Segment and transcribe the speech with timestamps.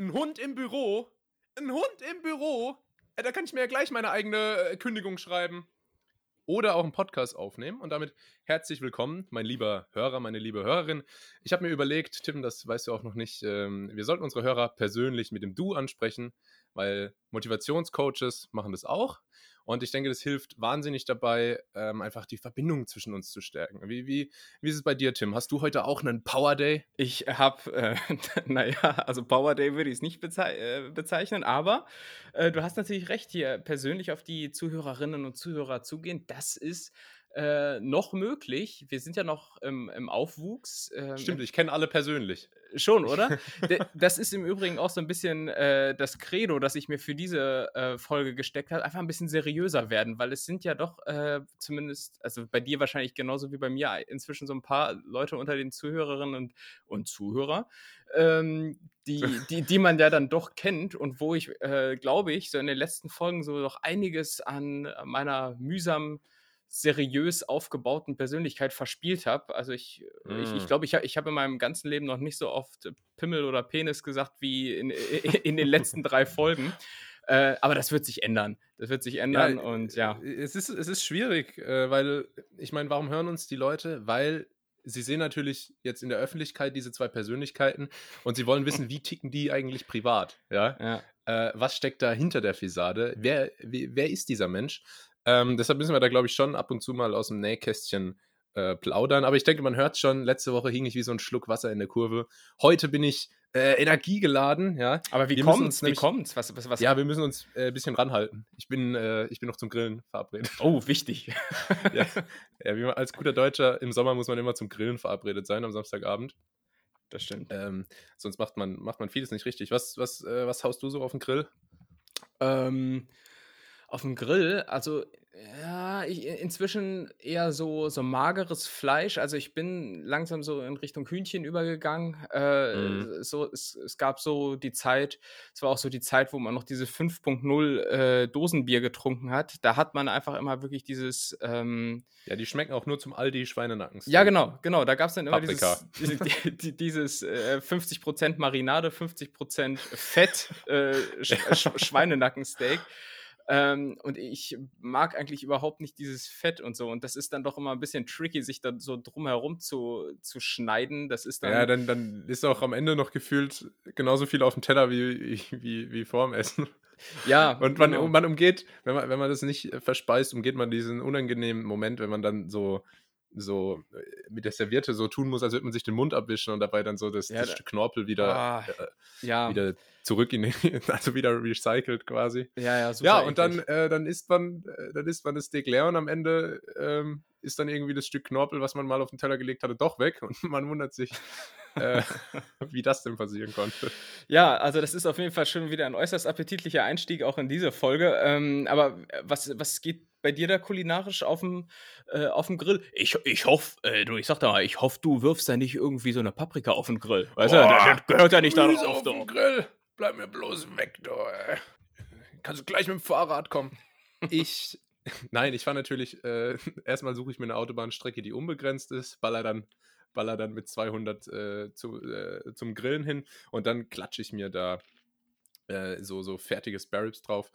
[0.00, 1.12] Ein Hund im Büro?
[1.58, 2.74] Ein Hund im Büro?
[3.16, 5.68] Äh, da kann ich mir ja gleich meine eigene äh, Kündigung schreiben.
[6.46, 7.82] Oder auch einen Podcast aufnehmen.
[7.82, 11.02] Und damit herzlich willkommen, mein lieber Hörer, meine liebe Hörerin.
[11.42, 14.42] Ich habe mir überlegt, Tim, das weißt du auch noch nicht, ähm, wir sollten unsere
[14.42, 16.32] Hörer persönlich mit dem Du ansprechen,
[16.72, 19.20] weil Motivationscoaches machen das auch.
[19.70, 23.88] Und ich denke, das hilft wahnsinnig dabei, ähm, einfach die Verbindung zwischen uns zu stärken.
[23.88, 25.32] Wie, wie, wie ist es bei dir, Tim?
[25.36, 26.86] Hast du heute auch einen Power Day?
[26.96, 27.94] Ich habe, äh,
[28.46, 31.86] naja, also Power Day würde ich es nicht bezei äh, bezeichnen, aber
[32.32, 36.24] äh, du hast natürlich recht, hier persönlich auf die Zuhörerinnen und Zuhörer zugehen.
[36.26, 36.92] Das ist
[37.34, 38.86] äh, noch möglich.
[38.88, 40.90] Wir sind ja noch im, im Aufwuchs.
[40.94, 42.48] Ähm, Stimmt, ich kenne alle persönlich.
[42.74, 43.38] Schon, oder?
[43.94, 47.14] das ist im Übrigen auch so ein bisschen äh, das Credo, das ich mir für
[47.14, 50.98] diese äh, Folge gesteckt habe, einfach ein bisschen seriöser werden, weil es sind ja doch
[51.06, 55.36] äh, zumindest, also bei dir wahrscheinlich genauso wie bei mir, inzwischen so ein paar Leute
[55.36, 56.52] unter den Zuhörerinnen und,
[56.86, 57.68] und Zuhörer,
[58.14, 62.50] ähm, die, die, die man ja dann doch kennt und wo ich, äh, glaube ich,
[62.50, 66.20] so in den letzten Folgen so noch einiges an meiner mühsamen
[66.72, 69.54] seriös aufgebauten Persönlichkeit verspielt habe.
[69.56, 70.44] Also ich glaube, mm.
[70.44, 73.44] ich, ich, glaub, ich, ich habe in meinem ganzen Leben noch nicht so oft Pimmel
[73.44, 76.72] oder Penis gesagt wie in, in den letzten drei Folgen.
[77.26, 78.56] Äh, aber das wird sich ändern.
[78.78, 80.20] Das wird sich ändern ja, und ja.
[80.22, 84.06] Es ist, es ist schwierig, äh, weil ich meine, warum hören uns die Leute?
[84.06, 84.46] Weil
[84.84, 87.88] sie sehen natürlich jetzt in der Öffentlichkeit diese zwei Persönlichkeiten
[88.22, 90.38] und sie wollen wissen, wie ticken die eigentlich privat?
[90.50, 90.76] Ja.
[90.80, 91.02] ja.
[91.26, 93.14] Äh, was steckt da hinter der Fassade?
[93.18, 94.82] Wer, wer ist dieser Mensch?
[95.24, 98.18] Ähm, deshalb müssen wir da, glaube ich, schon ab und zu mal aus dem Nähkästchen
[98.54, 99.24] äh, plaudern.
[99.24, 101.70] Aber ich denke, man hört schon, letzte Woche hing ich wie so ein Schluck Wasser
[101.70, 102.26] in der Kurve.
[102.60, 105.02] Heute bin ich äh, energiegeladen, ja.
[105.10, 105.82] Aber wie wir kommt's?
[105.82, 106.36] Nämlich, wie kommt's?
[106.36, 106.80] Was, was, was?
[106.80, 108.46] Ja, wir müssen uns äh, ein bisschen ranhalten.
[108.56, 110.50] Ich bin, äh, ich bin noch zum Grillen verabredet.
[110.60, 111.28] Oh, wichtig.
[111.92, 112.06] ja,
[112.64, 115.64] ja wie man, als guter Deutscher im Sommer muss man immer zum Grillen verabredet sein
[115.64, 116.36] am Samstagabend.
[117.10, 117.48] Das stimmt.
[117.50, 119.72] Ähm, sonst macht man, macht man vieles nicht richtig.
[119.72, 121.48] Was, was, äh, was haust du so auf den Grill?
[122.38, 123.08] Ähm,
[123.90, 125.04] auf dem Grill, also
[125.62, 129.18] ja, ich, inzwischen eher so, so mageres Fleisch.
[129.18, 132.16] Also ich bin langsam so in Richtung Hühnchen übergegangen.
[132.32, 133.22] Äh, mhm.
[133.22, 135.18] so, es, es gab so die Zeit,
[135.54, 139.54] es war auch so die Zeit, wo man noch diese 5.0 äh, Dosenbier getrunken hat.
[139.62, 141.36] Da hat man einfach immer wirklich dieses.
[141.40, 144.02] Ähm, ja, die schmecken auch nur zum Aldi Schweinenacken.
[144.04, 144.84] Ja, genau, genau.
[144.84, 145.78] Da gab es dann immer Paprika.
[145.98, 146.18] dieses,
[146.76, 152.80] dieses äh, 50% Marinade, 50% Fett äh, Sch Sch Schweinenackensteak.
[153.52, 156.88] Ähm, und ich mag eigentlich überhaupt nicht dieses Fett und so.
[156.88, 160.38] Und das ist dann doch immer ein bisschen tricky, sich da so drumherum zu, zu
[160.38, 161.08] schneiden.
[161.08, 161.50] Das ist dann.
[161.50, 165.40] Ja, dann, dann ist auch am Ende noch gefühlt genauso viel auf dem Teller wie,
[165.50, 166.68] wie, wie vor dem Essen.
[167.26, 167.58] Ja.
[167.58, 168.06] Und man, genau.
[168.06, 172.10] man umgeht, wenn man, wenn man das nicht verspeist, umgeht man diesen unangenehmen Moment, wenn
[172.10, 172.84] man dann so
[173.34, 173.98] so äh,
[174.30, 176.82] mit der Serviette so tun muss, als würde man sich den Mund abwischen und dabei
[176.82, 179.50] dann so das, ja, das Stück Knorpel wieder, ah, äh, ja.
[179.50, 180.52] wieder zurück in den,
[180.88, 182.48] also wieder recycelt quasi.
[182.56, 183.06] Ja, ja, super.
[183.06, 185.96] Ja, und dann, äh, dann isst man, äh, dann isst man das Steak leer und
[185.96, 189.38] am Ende ähm, ist dann irgendwie das Stück Knorpel, was man mal auf den Teller
[189.38, 191.10] gelegt hatte, doch weg und man wundert sich,
[191.76, 192.02] äh,
[192.70, 193.90] wie das denn passieren konnte.
[194.28, 197.48] Ja, also das ist auf jeden Fall schon wieder ein äußerst appetitlicher Einstieg auch in
[197.48, 198.18] diese Folge.
[198.22, 201.68] Ähm, aber was, was geht bei dir da kulinarisch auf dem,
[202.12, 202.82] äh, auf dem Grill?
[202.92, 205.74] Ich, ich hoffe, äh, du, ich sag da mal, ich hoffe, du wirfst da nicht
[205.74, 207.28] irgendwie so eine Paprika auf den Grill.
[207.34, 208.86] Weißt Boah, du, das gehört ja nicht da drauf.
[208.86, 209.66] Auf den Grill,
[209.96, 211.10] bleib mir bloß weg, du.
[212.42, 213.76] Kannst du gleich mit dem Fahrrad kommen?
[214.28, 214.78] Ich,
[215.30, 219.42] nein, ich fahre natürlich, äh, erstmal suche ich mir eine Autobahnstrecke, die unbegrenzt ist, baller
[219.42, 219.66] dann,
[220.12, 224.50] baller dann mit 200 äh, zu, äh, zum Grillen hin und dann klatsche ich mir
[224.50, 224.78] da
[225.68, 227.50] äh, so, so fertige Sparrows drauf.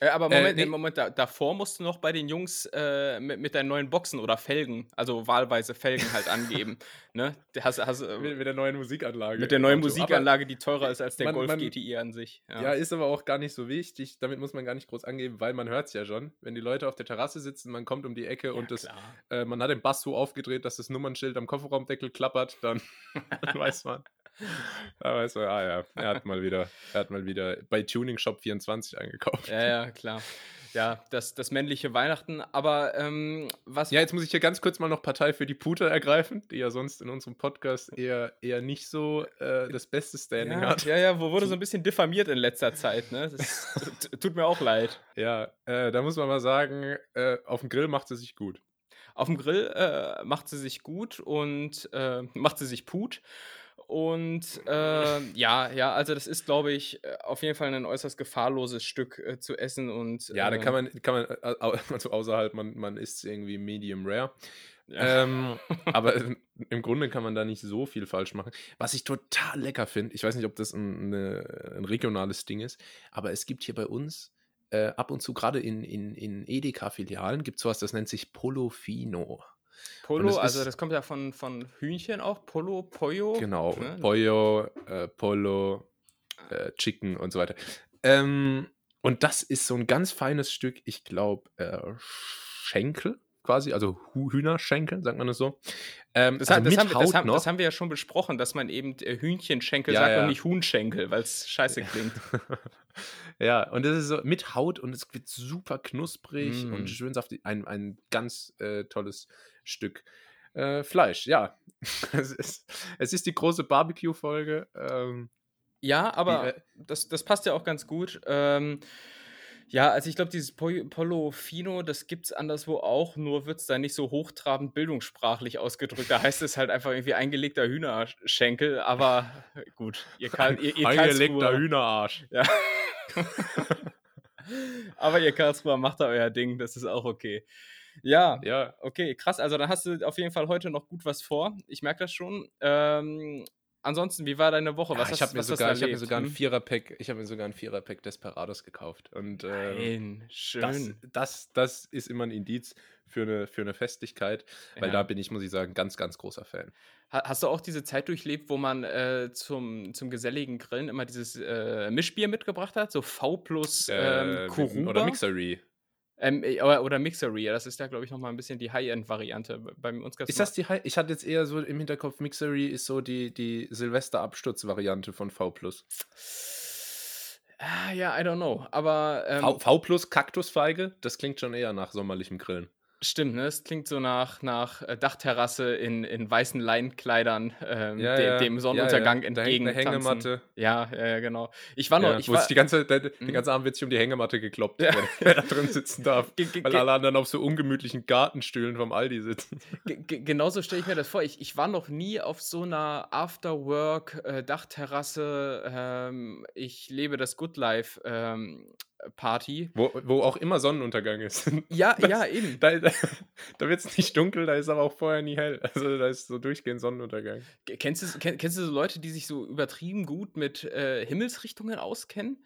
[0.00, 0.66] Äh, aber Moment, äh, nee.
[0.66, 4.20] Moment da, davor musst du noch bei den Jungs äh, mit, mit deinen neuen Boxen
[4.20, 6.78] oder Felgen, also wahlweise Felgen halt angeben.
[7.12, 7.34] ne?
[7.60, 9.40] Hast, hast, äh, mit, mit, der neuen Musikanlage.
[9.40, 12.42] Mit der neuen Musikanlage, die teurer ist als der man, Golf man, GTI an sich.
[12.48, 12.62] Ja.
[12.62, 12.72] ja.
[12.72, 14.18] ist aber auch gar nicht so wichtig.
[14.18, 16.32] Damit muss man gar nicht groß angeben, weil man hört es ja schon.
[16.40, 18.86] Wenn die Leute auf der Terrasse sitzen, man kommt um die Ecke ja, und das,
[19.30, 22.80] äh, man hat den Bass so aufgedreht, dass das Nummernschild am Kofferraumdeckel klappert, dann
[23.54, 24.04] weiß man.
[25.00, 28.18] Da weiß man, ah ja, er hat mal wieder, er hat mal wieder bei Tuning
[28.18, 29.48] Shop 24 eingekauft.
[29.48, 30.22] Ja, ja, klar.
[30.74, 32.40] Ja, das, das männliche Weihnachten.
[32.52, 33.90] Aber ähm, was.
[33.90, 36.56] Ja, jetzt muss ich hier ganz kurz mal noch Partei für die Pute ergreifen, die
[36.56, 40.84] ja sonst in unserem Podcast eher, eher nicht so äh, das beste Standing ja, hat.
[40.84, 43.28] Ja, ja, wo wurde so ein bisschen diffamiert in letzter Zeit, ne?
[43.28, 43.66] Das
[44.20, 45.00] tut mir auch leid.
[45.16, 48.60] Ja, äh, da muss man mal sagen, äh, auf dem Grill macht sie sich gut.
[49.14, 53.20] Auf dem Grill äh, macht sie sich gut und äh, macht sie sich Put.
[53.88, 58.18] Und äh, ja, ja, also das ist, glaube ich, äh, auf jeden Fall ein äußerst
[58.18, 59.88] gefahrloses Stück äh, zu essen.
[59.88, 61.54] Und, ja, da kann man, kann man, äh,
[61.90, 64.30] also außerhalb, man, man isst irgendwie Medium Rare.
[64.88, 65.22] Ja.
[65.22, 66.22] Ähm, aber
[66.68, 68.52] im Grunde kann man da nicht so viel falsch machen.
[68.76, 72.60] Was ich total lecker finde, ich weiß nicht, ob das ein, eine, ein regionales Ding
[72.60, 72.78] ist,
[73.10, 74.34] aber es gibt hier bei uns
[74.68, 78.34] äh, ab und zu, gerade in, in, in Edeka-Filialen, gibt es sowas, das nennt sich
[78.34, 79.42] Polofino.
[80.02, 82.44] Polo, also das kommt ja von, von Hühnchen auch.
[82.46, 83.34] Polo, Pollo.
[83.38, 83.96] Genau, ne?
[84.00, 85.88] Pollo, äh, Polo,
[86.50, 87.54] äh, Chicken und so weiter.
[88.02, 88.68] Ähm,
[89.00, 95.02] und das ist so ein ganz feines Stück, ich glaube, äh, Schenkel quasi, also Hühnerschenkel,
[95.02, 95.58] sagt man das so.
[96.12, 98.36] Ähm, Das, also haben, das, haben, wir- das, haben, das haben wir ja schon besprochen,
[98.36, 100.22] dass man eben äh, Hühnchenschenkel Ja, sagt ja.
[100.22, 102.12] und nicht Huhnschenkel, weil es scheiße klingt.
[103.38, 106.74] ja, und das ist so mit Haut und es wird super knusprig Mm.
[106.74, 107.40] und schön saftig.
[107.44, 109.28] Ein, ein ganz äh, tolles
[109.68, 110.04] Stück
[110.54, 111.58] äh, Fleisch, ja.
[112.12, 114.66] es, ist, es ist die große Barbecue-Folge.
[114.74, 115.30] Ähm,
[115.80, 118.20] Ja, aber äh, das, das passt ja auch ganz gut.
[118.26, 118.80] Ähm,
[119.70, 123.60] ja, also ich glaube, dieses Pol Polo Fino, das gibt es anderswo auch, nur wird
[123.60, 126.10] es da nicht so hochtrabend bildungssprachlich ausgedrückt.
[126.10, 129.30] Da heißt es halt einfach irgendwie eingelegter Hühnerschenkel, aber
[129.76, 132.26] gut, ihr, Karl, ihr, ihr eingelegter Hühnerarsch.
[132.30, 132.44] Ja.
[134.96, 137.44] aber ihr Karlsruher macht da euer Ding, das ist auch okay.
[138.02, 139.40] Ja, Ja, Okay, krass.
[139.40, 141.56] Also dann hast du auf jeden Fall heute noch gut was vor.
[141.66, 142.48] Ich merke das schon.
[142.60, 143.44] Ähm,
[143.82, 144.94] ansonsten, wie war deine Woche?
[144.94, 146.30] Ja, Was ich hast, habe mir, sogar- ich hab mir sogar ein Hm?
[146.30, 149.12] Viererpack, ich habe mir sogar ein Viererpack Desperados gekauft.
[149.12, 151.00] Und ähm, Nein, schön.
[151.02, 152.74] das, das, das ist immer ein Indiz
[153.06, 154.44] für eine, für eine Festlichkeit,
[154.78, 154.92] weil Ja.
[154.92, 156.72] da bin ich, muss ich sagen, ganz, ganz großer Fan.
[157.12, 161.04] Ha- Hast du auch diese Zeit durchlebt, wo man äh, zum, zum geselligen Grillen immer
[161.06, 162.92] dieses äh, Mischbier mitgebracht hat?
[162.92, 164.90] So V plus ähm, Äh, Kuruba?
[164.90, 165.60] oder Mixery.
[166.20, 167.44] Ähm, äh, oder, Mixery.
[167.44, 169.60] Das ist ja, glaube ich, nochmal ein bisschen die High-End-Variante.
[169.76, 172.86] Bei uns Ist das die Hi- Ich hatte jetzt eher so im Hinterkopf, Mixery ist
[172.86, 175.54] so die, die Silvester-Absturz-Variante von V.
[177.58, 178.66] Ah, ja, I don't know.
[178.70, 182.68] Aber ähm, V, v Plus Kaktusfeige, das klingt schon eher nach sommerlichem Grillen.
[183.00, 183.46] Stimmt, ne?
[183.46, 188.38] Es klingt so nach, nach äh, Dachterrasse in, in weißen Leinenkleidern, ähm, Ja, de- ja,
[188.38, 189.30] dem ja, Sonnenuntergang ja.
[189.30, 189.68] Da hängt entgegen.
[189.68, 190.40] eine Hängematte.
[190.56, 191.52] Ja, ja, ja, genau.
[191.76, 193.32] Ich war noch, Ja, ich wo war, die ganze, der, den Mhm.
[193.32, 194.90] ganzen Abend wird sich um die Hängematte gekloppt, Ja.
[194.92, 196.34] wer, wer da drin sitzen darf.
[196.34, 199.60] ge- Weil alle anderen auf so ungemütlichen Gartenstühlen vom Aldi sitzen.
[199.86, 201.22] ge- ge- genauso stelle ich mir das vor.
[201.22, 207.36] Ich, ich war noch nie auf so einer Afterwork, äh, Dachterrasse, ähm, ich lebe das
[207.36, 208.66] Good Life ähm,
[209.16, 209.70] Party.
[209.74, 211.50] Wo, wo auch immer Sonnenuntergang ist.
[211.68, 212.58] Ja, Das- ja, eben.
[212.60, 212.90] Da, da,
[213.58, 215.60] da wird es nicht dunkel, da ist aber auch vorher nie hell.
[215.74, 217.42] Also da ist so durchgehend Sonnenuntergang.
[217.78, 221.78] Kennst du, kenn, kennst du so Leute, die sich so übertrieben gut mit äh, Himmelsrichtungen
[221.78, 222.44] auskennen?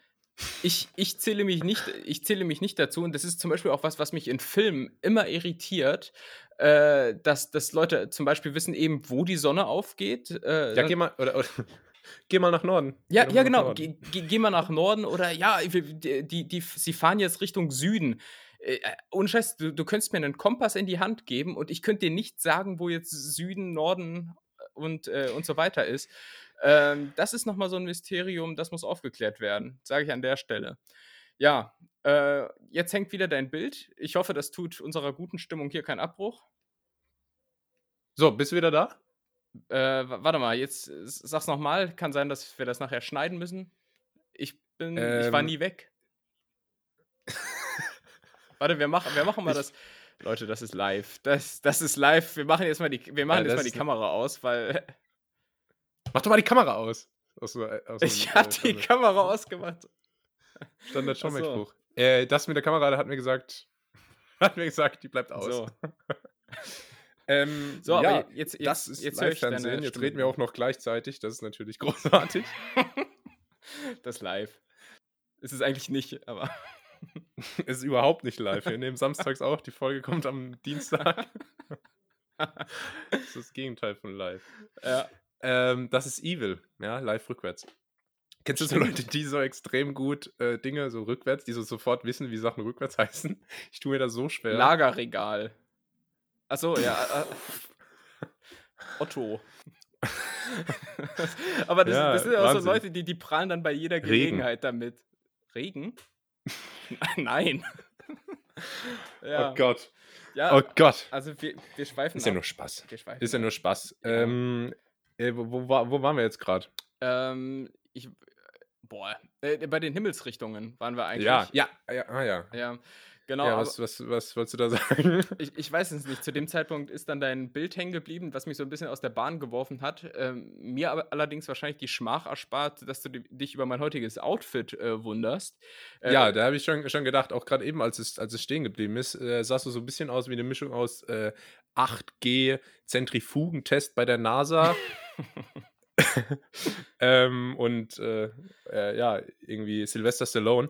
[0.62, 3.70] Ich, ich, zähle mich nicht, ich zähle mich nicht dazu und das ist zum Beispiel
[3.70, 6.12] auch was, was mich in Filmen immer irritiert,
[6.58, 10.30] äh, dass, dass Leute zum Beispiel wissen eben, wo die Sonne aufgeht.
[10.42, 11.46] Äh, Ja, geh mal, oder, oder,
[12.28, 12.96] geh mal nach Norden.
[13.08, 13.74] ja, Geh ja, genau.
[13.74, 18.20] Geh, geh, mal nach Norden oder ja, die, die, die, sie fahren jetzt Richtung Süden.
[18.58, 21.70] Äh, äh, ohne Scheiß, du, du könntest mir einen Kompass in die Hand geben und
[21.70, 24.34] ich könnte dir nicht sagen, wo jetzt Süden, Norden
[24.74, 26.08] und, äh, und so weiter ist.
[26.62, 30.36] Ähm, das ist nochmal so ein Mysterium, das muss aufgeklärt werden, sage ich an der
[30.36, 30.78] Stelle.
[31.38, 31.74] Ja,
[32.04, 33.90] äh, jetzt hängt wieder dein Bild.
[33.96, 36.44] Ich hoffe, das tut unserer guten Stimmung hier keinen Abbruch.
[38.14, 39.01] So, bist du wieder da?
[39.68, 39.76] Äh,
[40.08, 41.94] warte mal, jetzt äh, sag's nochmal.
[41.94, 43.70] Kann sein, dass wir das nachher schneiden müssen.
[44.32, 45.46] Ich bin, ich war Ähm.
[45.46, 45.90] nie weg.
[48.58, 49.72] warte, wir machen, wir machen mal Ich- das.
[50.20, 51.18] Leute, das ist live.
[51.24, 52.36] Das, das ist live.
[52.36, 54.86] Wir machen jetzt mal die, wir machen Ja, jetzt mal die Kamera aus, weil
[56.14, 57.08] Mach doch mal die Kamera aus.
[57.40, 59.88] Aus, so- aus ich äh, die Standard- Kamera ausgemacht.
[60.90, 61.72] Standard Ach so.
[61.96, 63.66] Äh, das mit der Kamera, da hat mir gesagt,
[64.40, 65.44] hat mir gesagt, die bleibt aus.
[65.46, 65.66] So,
[67.28, 69.82] Ähm, so ja, aber jetzt, jetzt, das ist jetzt Live-Fernsehen.
[69.82, 71.20] Jetzt reden wir auch noch gleichzeitig.
[71.20, 72.44] Das ist natürlich großartig.
[74.02, 74.60] Das live.
[75.40, 76.50] Ist es eigentlich nicht, aber.
[77.64, 78.66] es ist überhaupt nicht live.
[78.66, 79.60] Wir nehmen samstags auch.
[79.60, 81.28] Die Folge kommt am Dienstag.
[82.38, 84.44] das ist das Gegenteil von live.
[84.82, 85.08] ja.
[85.42, 87.66] Ähm, das ist Evil, ja, live rückwärts.
[88.44, 88.78] Kennst du so.
[88.78, 92.64] Leute, die so extrem gut äh, Dinge so rückwärts, die so sofort wissen, wie Sachen
[92.64, 93.40] rückwärts heißen?
[93.70, 94.54] Ich tue mir das so schwer.
[94.54, 95.54] Lagerregal.
[96.52, 97.22] Achso, ja.
[97.22, 97.24] Äh,
[98.98, 99.40] Otto.
[101.66, 102.66] Aber das, Ja, das sind ja auch so.
[102.66, 104.06] Leute, die, die prahlen dann bei jeder Regen.
[104.06, 105.02] Gelegenheit damit.
[105.54, 105.94] Regen?
[107.16, 107.64] Nein.
[109.22, 109.90] ja, Oh Gott.
[110.34, 111.06] ja Oh Gott.
[111.10, 112.34] also wir, wir schweifen Ist ja ab.
[112.34, 112.84] nur Spaß.
[113.20, 113.96] Ist ja nur Spaß.
[114.04, 114.10] Ja.
[114.10, 114.74] Ähm,
[115.16, 116.66] äh, wo, wo, wo waren wir jetzt gerade?
[117.00, 118.10] Ähm, ich,
[118.82, 121.24] boah, äh, bei den Himmelsrichtungen waren wir eigentlich.
[121.24, 122.44] Ja, ja, ja, ah ja.
[122.52, 122.78] Ja,
[123.26, 125.24] Genau, ja, was, was, was wolltest du da sagen?
[125.38, 126.24] ich, ich weiß es nicht.
[126.24, 129.00] Zu dem Zeitpunkt ist dann dein Bild hängen geblieben, was mich so ein bisschen aus
[129.00, 130.10] der Bahn geworfen hat.
[130.16, 134.18] Ähm, mir aber allerdings wahrscheinlich die Schmach erspart, dass du di- dich über mein heutiges
[134.18, 135.56] Outfit äh, wunderst.
[136.00, 138.42] Äh, ja, da habe ich schon, schon gedacht, auch gerade eben, als es, als es
[138.42, 141.32] stehen geblieben ist, äh, sahst du so ein bisschen aus wie eine Mischung aus äh,
[141.76, 144.74] 8G Zentrifugentest bei der NASA
[147.00, 148.30] ähm, und äh,
[148.70, 150.68] äh, ja, irgendwie Sylvester Stallone.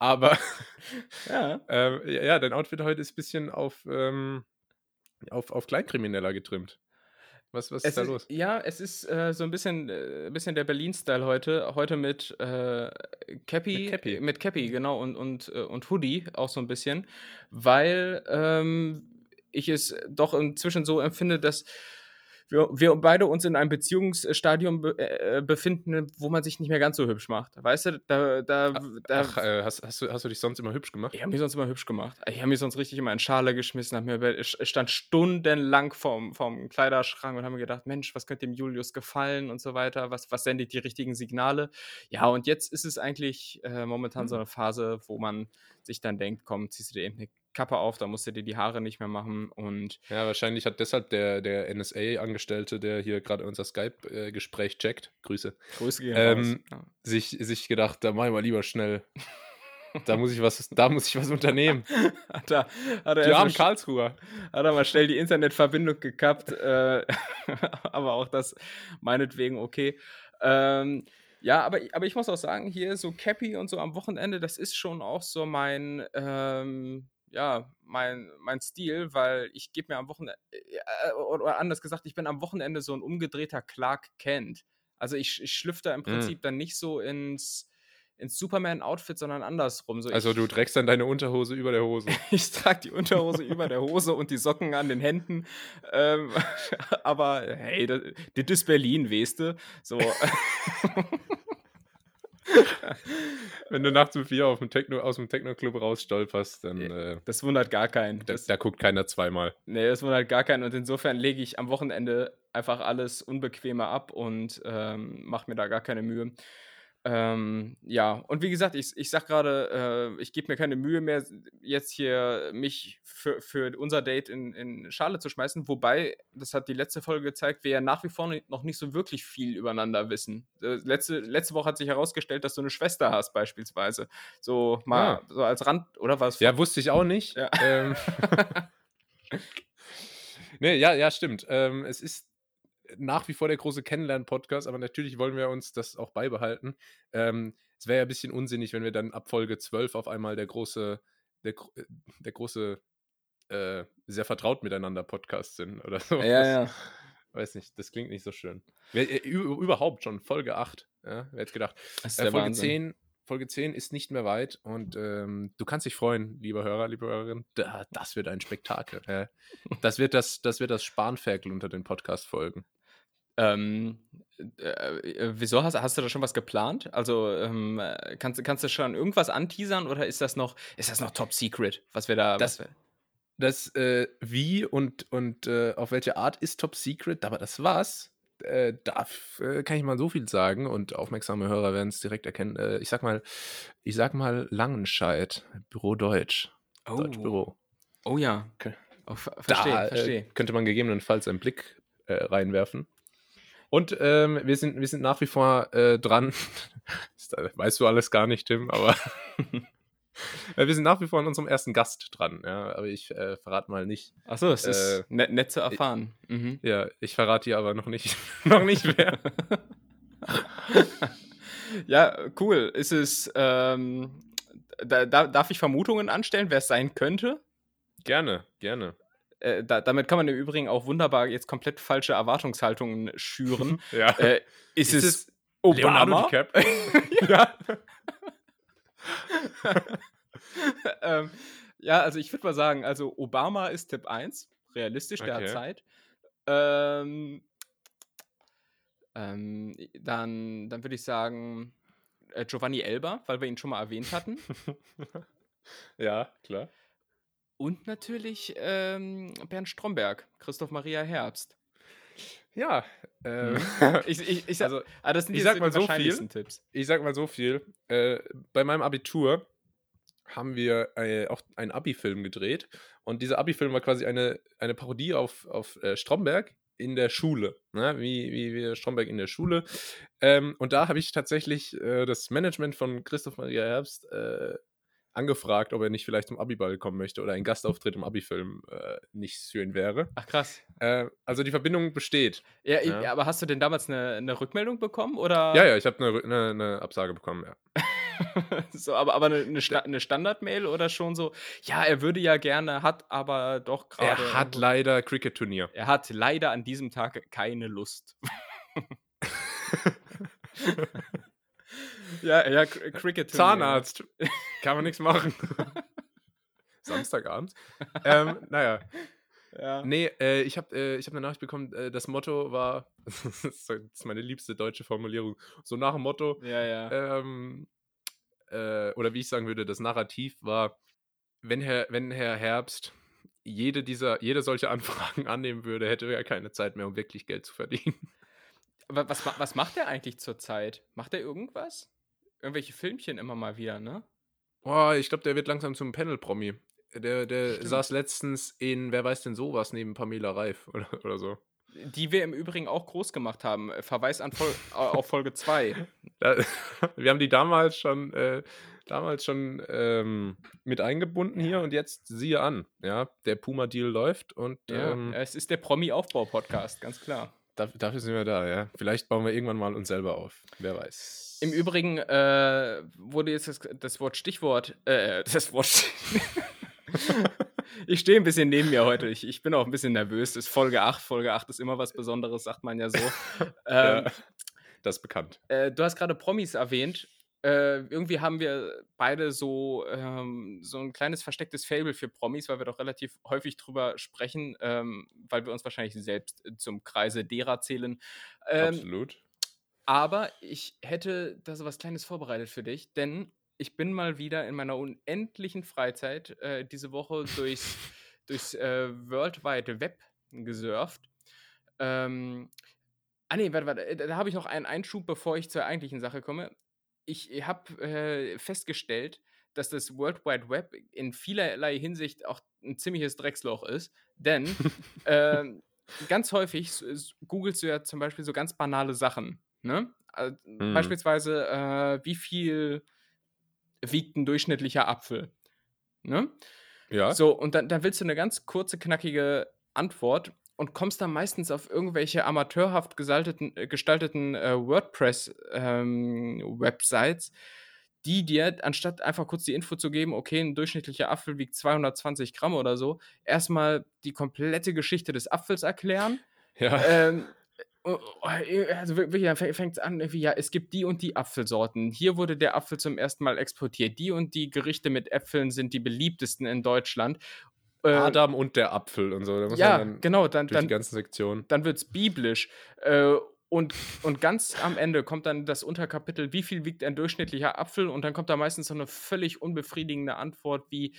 [0.00, 0.36] Aber
[1.28, 1.60] ja.
[1.68, 4.44] ähm, ja, dein Outfit heute ist ein bisschen auf, ähm,
[5.30, 6.80] auf, auf Kleinkrimineller getrimmt.
[7.52, 8.26] Was, was ist Es da ist, los?
[8.28, 11.74] ja, es ist äh, so ein bisschen, äh, bisschen der Berlin-Style heute.
[11.74, 12.90] Heute mit äh,
[13.46, 13.78] Cappy.
[13.78, 14.20] Mit Cappy.
[14.20, 15.00] Mit Cappy, genau.
[15.00, 17.06] Und, und, äh, und Hoodie auch so ein bisschen.
[17.50, 21.64] Weil ähm, ich es doch inzwischen so empfinde, dass
[22.50, 26.78] wir, wir beide uns in einem Beziehungsstadium be äh, befinden, wo man sich nicht mehr
[26.78, 27.52] ganz so hübsch macht.
[27.62, 28.72] Weißt du, da, da,
[29.06, 31.14] da Ach, äh, hast, hast, du, hast du dich sonst immer hübsch gemacht?
[31.14, 32.18] ich habe mich sonst immer hübsch gemacht.
[32.26, 36.34] Ich habe mich sonst richtig immer in Schale geschmissen, hab mir ich stand stundenlang vorm,
[36.34, 40.10] vorm Kleiderschrank und habe mir gedacht, Mensch, was könnte dem Julius gefallen und so weiter,
[40.10, 41.70] was, was sendet die richtigen Signale.
[42.08, 44.40] Ja, und jetzt ist es eigentlich äh, momentan so Hm.
[44.40, 45.48] eine Phase, wo man
[45.82, 48.42] sich dann denkt, komm, ziehst du dir eben eine Kappe auf, da musst du dir
[48.42, 53.20] die Haare nicht mehr machen und Ja, wahrscheinlich hat deshalb der, der NSA-Angestellte, der hier
[53.20, 56.80] gerade unser Skype-Gespräch checkt, Grüße, Grüße gehen Ähm, raus.
[57.02, 59.02] sich, sich gedacht, da mach ich mal lieber schnell.
[60.06, 61.82] Da muss ich was, da muss ich was unternehmen.
[61.88, 62.12] Ja.
[62.32, 62.66] Hat er,
[63.04, 64.14] hat er Die armen Karlsruher.
[64.52, 67.04] Hat er mal schnell die Internetverbindung gekappt, äh,
[67.82, 68.54] aber auch das
[69.00, 69.98] meinetwegen okay.
[70.40, 71.06] Ähm,
[71.40, 74.58] ja, aber, aber ich muss auch sagen, hier so Cappy und so am Wochenende, das
[74.58, 80.08] ist schon auch so mein, ähm, ja, mein, mein Stil, weil ich gebe mir am
[80.08, 84.64] Wochenende, äh, oder anders gesagt, ich bin am Wochenende so ein umgedrehter Clark Kent.
[84.98, 86.04] Also ich, ich schlüpfe da im Mm.
[86.04, 87.68] Prinzip dann nicht so ins,
[88.18, 90.02] ins Superman-Outfit, sondern andersrum.
[90.02, 92.08] So Also ich, du trägst dann deine Unterhose über der Hose.
[92.30, 95.46] ich trage die Unterhose über der Hose und die Socken an den Händen.
[95.92, 96.30] Ähm,
[97.04, 98.02] aber hey, das,
[98.34, 99.56] das ist Berlin, weißt du?
[99.82, 99.98] So.
[103.70, 107.42] Wenn du nachts um vier auf dem Techno, aus dem Techno-Club rausstolperst, dann äh, Das
[107.42, 108.18] wundert gar keinen.
[108.20, 109.54] da, Das, da guckt keiner zweimal.
[109.66, 110.64] nee, das wundert gar keinen.
[110.64, 115.68] Und insofern lege ich am Wochenende einfach alles Unbequeme ab und ähm, mache mir da
[115.68, 116.32] gar keine Mühe.
[117.02, 121.00] Ähm, ja, und wie gesagt, ich, ich sag gerade, äh, ich gebe mir keine Mühe
[121.00, 121.24] mehr,
[121.62, 125.66] jetzt hier mich für, für unser Date in, in Schale zu schmeißen.
[125.66, 128.92] Wobei, das hat die letzte Folge gezeigt, wir ja nach wie vor noch nicht so
[128.92, 130.46] wirklich viel übereinander wissen.
[130.62, 134.08] Äh, letzte, letzte Woche hat sich herausgestellt, dass du eine Schwester hast, beispielsweise.
[134.40, 135.22] So mal Ah.
[135.30, 136.38] so als Rand, oder was?
[136.40, 137.34] Ja, wusste ich auch nicht.
[137.36, 137.50] Ja.
[137.62, 137.96] Ähm,
[140.60, 141.46] nee, ja, ja, stimmt.
[141.48, 142.29] Ähm, es ist
[142.98, 146.76] nach wie vor der große Kennenlernen-Podcast, aber natürlich wollen wir uns das auch beibehalten.
[147.12, 150.36] Ähm, es wäre ja ein bisschen unsinnig, wenn wir dann ab Folge 12 auf einmal
[150.36, 151.00] der große,
[151.44, 151.84] der, äh,
[152.18, 152.82] der große,
[153.48, 156.16] äh, sehr vertraut miteinander Podcast sind oder so.
[156.20, 156.70] Ja, ja.
[157.32, 158.62] Weiß nicht, das klingt nicht so schön.
[158.92, 160.88] Äh, Überhaupt schon, Folge 8.
[161.04, 161.76] Ja, wer hätte gedacht.
[162.02, 162.92] Äh, Folge, Wahnsinn.
[162.92, 162.94] 10,
[163.24, 167.06] Folge 10 ist nicht mehr weit und ähm, du kannst dich freuen, lieber Hörer, liebe
[167.06, 167.46] Hörerin.
[167.54, 169.02] Da, das wird ein Spektakel.
[169.06, 169.28] ja.
[169.80, 172.64] Das wird das, das wird das Spanferkel unter den Podcast-Folgen.
[173.36, 173.98] Ähm,
[174.58, 176.92] äh, äh, wieso hast, hast du da schon was geplant?
[176.94, 181.00] Also ähm, äh, kannst, kannst du schon irgendwas anteasern oder ist das noch, ist das
[181.00, 182.36] noch top secret, was wir da.
[182.38, 182.68] Das- wir,
[183.38, 188.10] Das äh, wie und, und äh, auf welche Art ist Top Secret, aber das was.
[188.42, 192.24] Äh, darf, äh, kann ich mal so viel sagen und aufmerksame Hörer werden es direkt
[192.24, 192.80] erkennen.
[192.80, 193.22] Ich sag mal,
[193.82, 196.50] ich sag mal Langenscheid, Büro Deutsch,
[196.86, 197.56] Deutsch Büro.
[198.06, 198.46] oh ja.
[198.54, 198.72] Okay.
[199.06, 200.20] Oh, ver verstehe, da verstehe.
[200.20, 202.86] Äh, könnte man gegebenenfalls einen Blick reinwerfen.
[203.70, 206.32] Und ähm, wir, sind, wir sind nach wie vor äh, dran.
[207.16, 208.96] Das äh, weißt du alles gar nicht, Tim, aber
[210.56, 212.42] Äh, wir sind nach wie vor an unserem ersten Gast dran.
[212.44, 214.12] Ja, aber ich äh, verrate mal nicht.
[214.26, 216.12] Achso, es Äh, ist nett, nett zu erfahren.
[216.28, 216.58] Mhm.
[216.62, 219.18] Ja, ich verrate dir aber noch nicht, noch nicht wer.
[221.86, 222.70] Ja, cool.
[222.74, 224.10] Ist es, ähm,
[224.84, 227.40] da, da, darf ich Vermutungen anstellen, wer es sein könnte?
[228.04, 228.94] gerne, gerne.
[229.40, 233.80] Äh, da, damit kann man im Übrigen auch wunderbar jetzt komplett falsche Erwartungshaltungen schüren.
[233.92, 234.10] Ja.
[234.18, 234.40] äh,
[234.74, 235.32] ist, Ist es,
[235.62, 236.22] Obama?
[236.24, 236.64] DiCaprio?
[237.28, 237.54] ja.
[241.02, 241.30] ähm,
[241.78, 245.52] ja, also ich würde mal sagen, also Obama ist Tipp 1, realistisch, der hat Okay.
[245.52, 245.84] Zeit.
[246.46, 247.42] Ähm,
[249.14, 251.74] ähm, dann dann würde ich sagen
[252.34, 254.38] äh, Giovanni Elber, weil wir ihn schon mal erwähnt hatten.
[255.98, 256.68] ja, klar.
[257.60, 261.58] Und natürlich ähm, Bernd Stromberg, Christoph Maria Herbst.
[262.54, 262.86] Ja,
[263.22, 263.58] ähm,
[264.06, 266.64] Ich, ich, ich sag, also ah, das sind ich sag mal so wahrscheinlichsten Tipps.
[266.72, 267.60] ich sag mal so viel.
[267.88, 268.18] Äh,
[268.54, 269.46] bei meinem Abitur
[270.24, 272.66] haben wir äh, auch einen Abi-Film gedreht.
[273.04, 277.60] Und dieser Abi-Film war quasi eine, eine Parodie auf, auf äh, Stromberg in der Schule.
[277.72, 277.98] Ne?
[277.98, 279.64] Wie, wie, wie Stromberg in der Schule.
[280.22, 284.54] Ähm, und da habe ich tatsächlich äh, das Management von Christoph Maria Herbst äh,
[285.14, 288.96] angefragt, ob er nicht vielleicht zum Abiball kommen möchte oder ein Gastauftritt im Abi-Film äh,
[289.12, 290.08] nichts für ihn wäre.
[290.14, 290.60] Ach krass.
[290.78, 292.42] Äh, also die Verbindung besteht.
[292.62, 293.00] Ja, Ja.
[293.00, 295.16] ich- aber hast du denn damals eine, eine Rückmeldung bekommen?
[295.18, 295.54] Oder?
[295.56, 297.82] Ja, ja, ich habe eine, eine, eine Absage bekommen, ja.
[298.72, 302.36] so, aber, aber eine, eine, Sta eine Standard-Mail oder schon so, ja, er würde ja
[302.36, 304.22] gerne, hat aber doch gerade.
[304.22, 305.70] Er hat leider Cricket-Turnier.
[305.72, 308.16] er hat leider an diesem Tag keine Lust.
[312.22, 313.30] ja, ja, Cr- Cricket.
[313.30, 314.04] Zahnarzt.
[314.62, 315.34] Kann man nichts machen.
[316.82, 317.52] Samstagabend.
[318.04, 318.80] ähm, naja,
[319.58, 319.82] Ja.
[319.84, 323.44] nee, äh, ich habe äh, ich hab eine Nachricht bekommen, äh, das Motto war, das
[323.44, 327.18] ist meine liebste deutsche Formulierung, so nach dem Motto, Ja, ja.
[327.18, 327.66] ähm,
[328.50, 330.78] äh, oder wie ich sagen würde, das Narrativ war,
[331.42, 332.92] wenn Herr, wenn Herr Herbst
[333.44, 337.46] jede dieser, jede solche Anfragen annehmen würde, hätte er keine Zeit mehr, um wirklich Geld
[337.46, 337.98] zu verdienen.
[338.88, 340.82] Aber was, was macht er eigentlich zurzeit?
[340.94, 341.88] Macht er irgendwas?
[342.42, 344.02] Irgendwelche Filmchen immer mal wieder, ne?
[344.62, 346.54] Boah, ich glaube, der wird langsam zum Panel-Promi.
[346.94, 347.68] Der, der Stimmt.
[347.68, 351.38] saß letztens in, wer weiß denn sowas, neben Pamela Reif oder, oder so.
[351.72, 353.70] Die wir im Übrigen auch groß gemacht haben.
[353.70, 355.86] Äh, Verweis an Fol auf Folge 2.
[356.18, 356.36] Da,
[356.96, 358.42] wir haben die damals schon, äh,
[358.84, 362.66] damals schon ähm, mit eingebunden hier und jetzt siehe an.
[362.82, 367.32] Ja, der Puma-Deal läuft und Ja, ähm, es ist der Promi-Aufbau-Podcast, ganz klar.
[367.56, 368.70] Dafür, sind wir da, ja.
[368.76, 370.42] Vielleicht bauen wir irgendwann mal uns selber auf.
[370.58, 371.38] Wer weiß.
[371.42, 375.84] Im Übrigen äh, wurde jetzt das, das Wort Stichwort, äh, das Wort.
[377.86, 379.06] ich stehe ein bisschen neben mir heute.
[379.08, 380.34] Ich, ich bin auch ein bisschen nervös.
[380.34, 381.00] Das ist Folge 8.
[381.00, 382.98] Folge 8 ist immer was Besonderes, sagt man ja so.
[383.66, 384.12] Ähm, Ja,
[384.82, 385.40] das ist bekannt.
[385.48, 387.08] äh, du hast gerade Promis erwähnt.
[387.42, 392.58] Äh, irgendwie haben wir beide so, ähm, so ein kleines verstecktes Fable für Promis, weil
[392.58, 397.60] wir doch relativ häufig drüber sprechen, ähm, weil wir uns wahrscheinlich selbst zum Kreise derer
[397.62, 397.98] zählen.
[398.48, 399.16] Ähm, Absolut.
[399.86, 404.46] aber ich hätte da so was Kleines vorbereitet für dich, denn ich bin mal wieder
[404.46, 407.76] in meiner unendlichen Freizeit äh, diese Woche durchs,
[408.26, 409.98] durchs äh, World Wide Web
[410.30, 411.08] gesurft.
[411.78, 412.50] Ähm,
[413.28, 416.20] ah nee, warte, warte, da habe ich noch einen Einschub, bevor ich zur eigentlichen Sache
[416.20, 416.50] komme.
[417.10, 419.20] Ich habe äh, festgestellt,
[419.54, 424.46] dass das World Wide Web in vielerlei Hinsicht auch ein ziemliches Drecksloch ist, denn
[425.06, 425.62] ähm,
[426.08, 426.72] ganz häufig
[427.26, 429.40] googelst du ja zum Beispiel so ganz banale Sachen.
[429.62, 429.92] Ne?
[430.12, 430.74] Also, Mhm.
[430.74, 432.82] Beispielsweise, äh, wie viel
[433.84, 435.30] wiegt ein durchschnittlicher Apfel?
[436.02, 436.30] Ne?
[436.90, 437.12] Ja.
[437.12, 441.50] So, und dann, dann willst du eine ganz kurze, knackige Antwort und kommst dann meistens
[441.50, 447.32] auf irgendwelche amateurhaft gestalteten, äh, gestalteten äh, WordPress-Websites,
[448.04, 452.34] die dir, anstatt einfach kurz die Info zu geben, okay, ein durchschnittlicher Apfel wiegt 220
[452.34, 456.20] Gramm oder so, erstmal die komplette Geschichte des Apfels erklären.
[456.58, 456.78] ja.
[456.86, 457.24] ähm,
[457.84, 461.16] oh, oh, also wirklich, dann fängt es an, irgendwie, ja, es gibt die und die
[461.16, 461.90] Apfelsorten.
[461.90, 463.98] Hier wurde der Apfel zum ersten Mal exportiert.
[463.98, 467.18] Die und die Gerichte mit Äpfeln sind die beliebtesten in Deutschland.
[467.82, 469.40] Äh, Adam und der Apfel und so.
[469.40, 471.44] Da muss ja, dann genau, dann, durch die dann, ganzen Sektionen.
[471.48, 472.48] dann wird es biblisch.
[472.82, 473.14] Äh,
[473.48, 477.88] und, und ganz am Ende kommt dann das Unterkapitel, wie viel wiegt ein durchschnittlicher Apfel?
[477.88, 480.94] Und dann kommt da meistens so eine völlig unbefriedigende Antwort wie,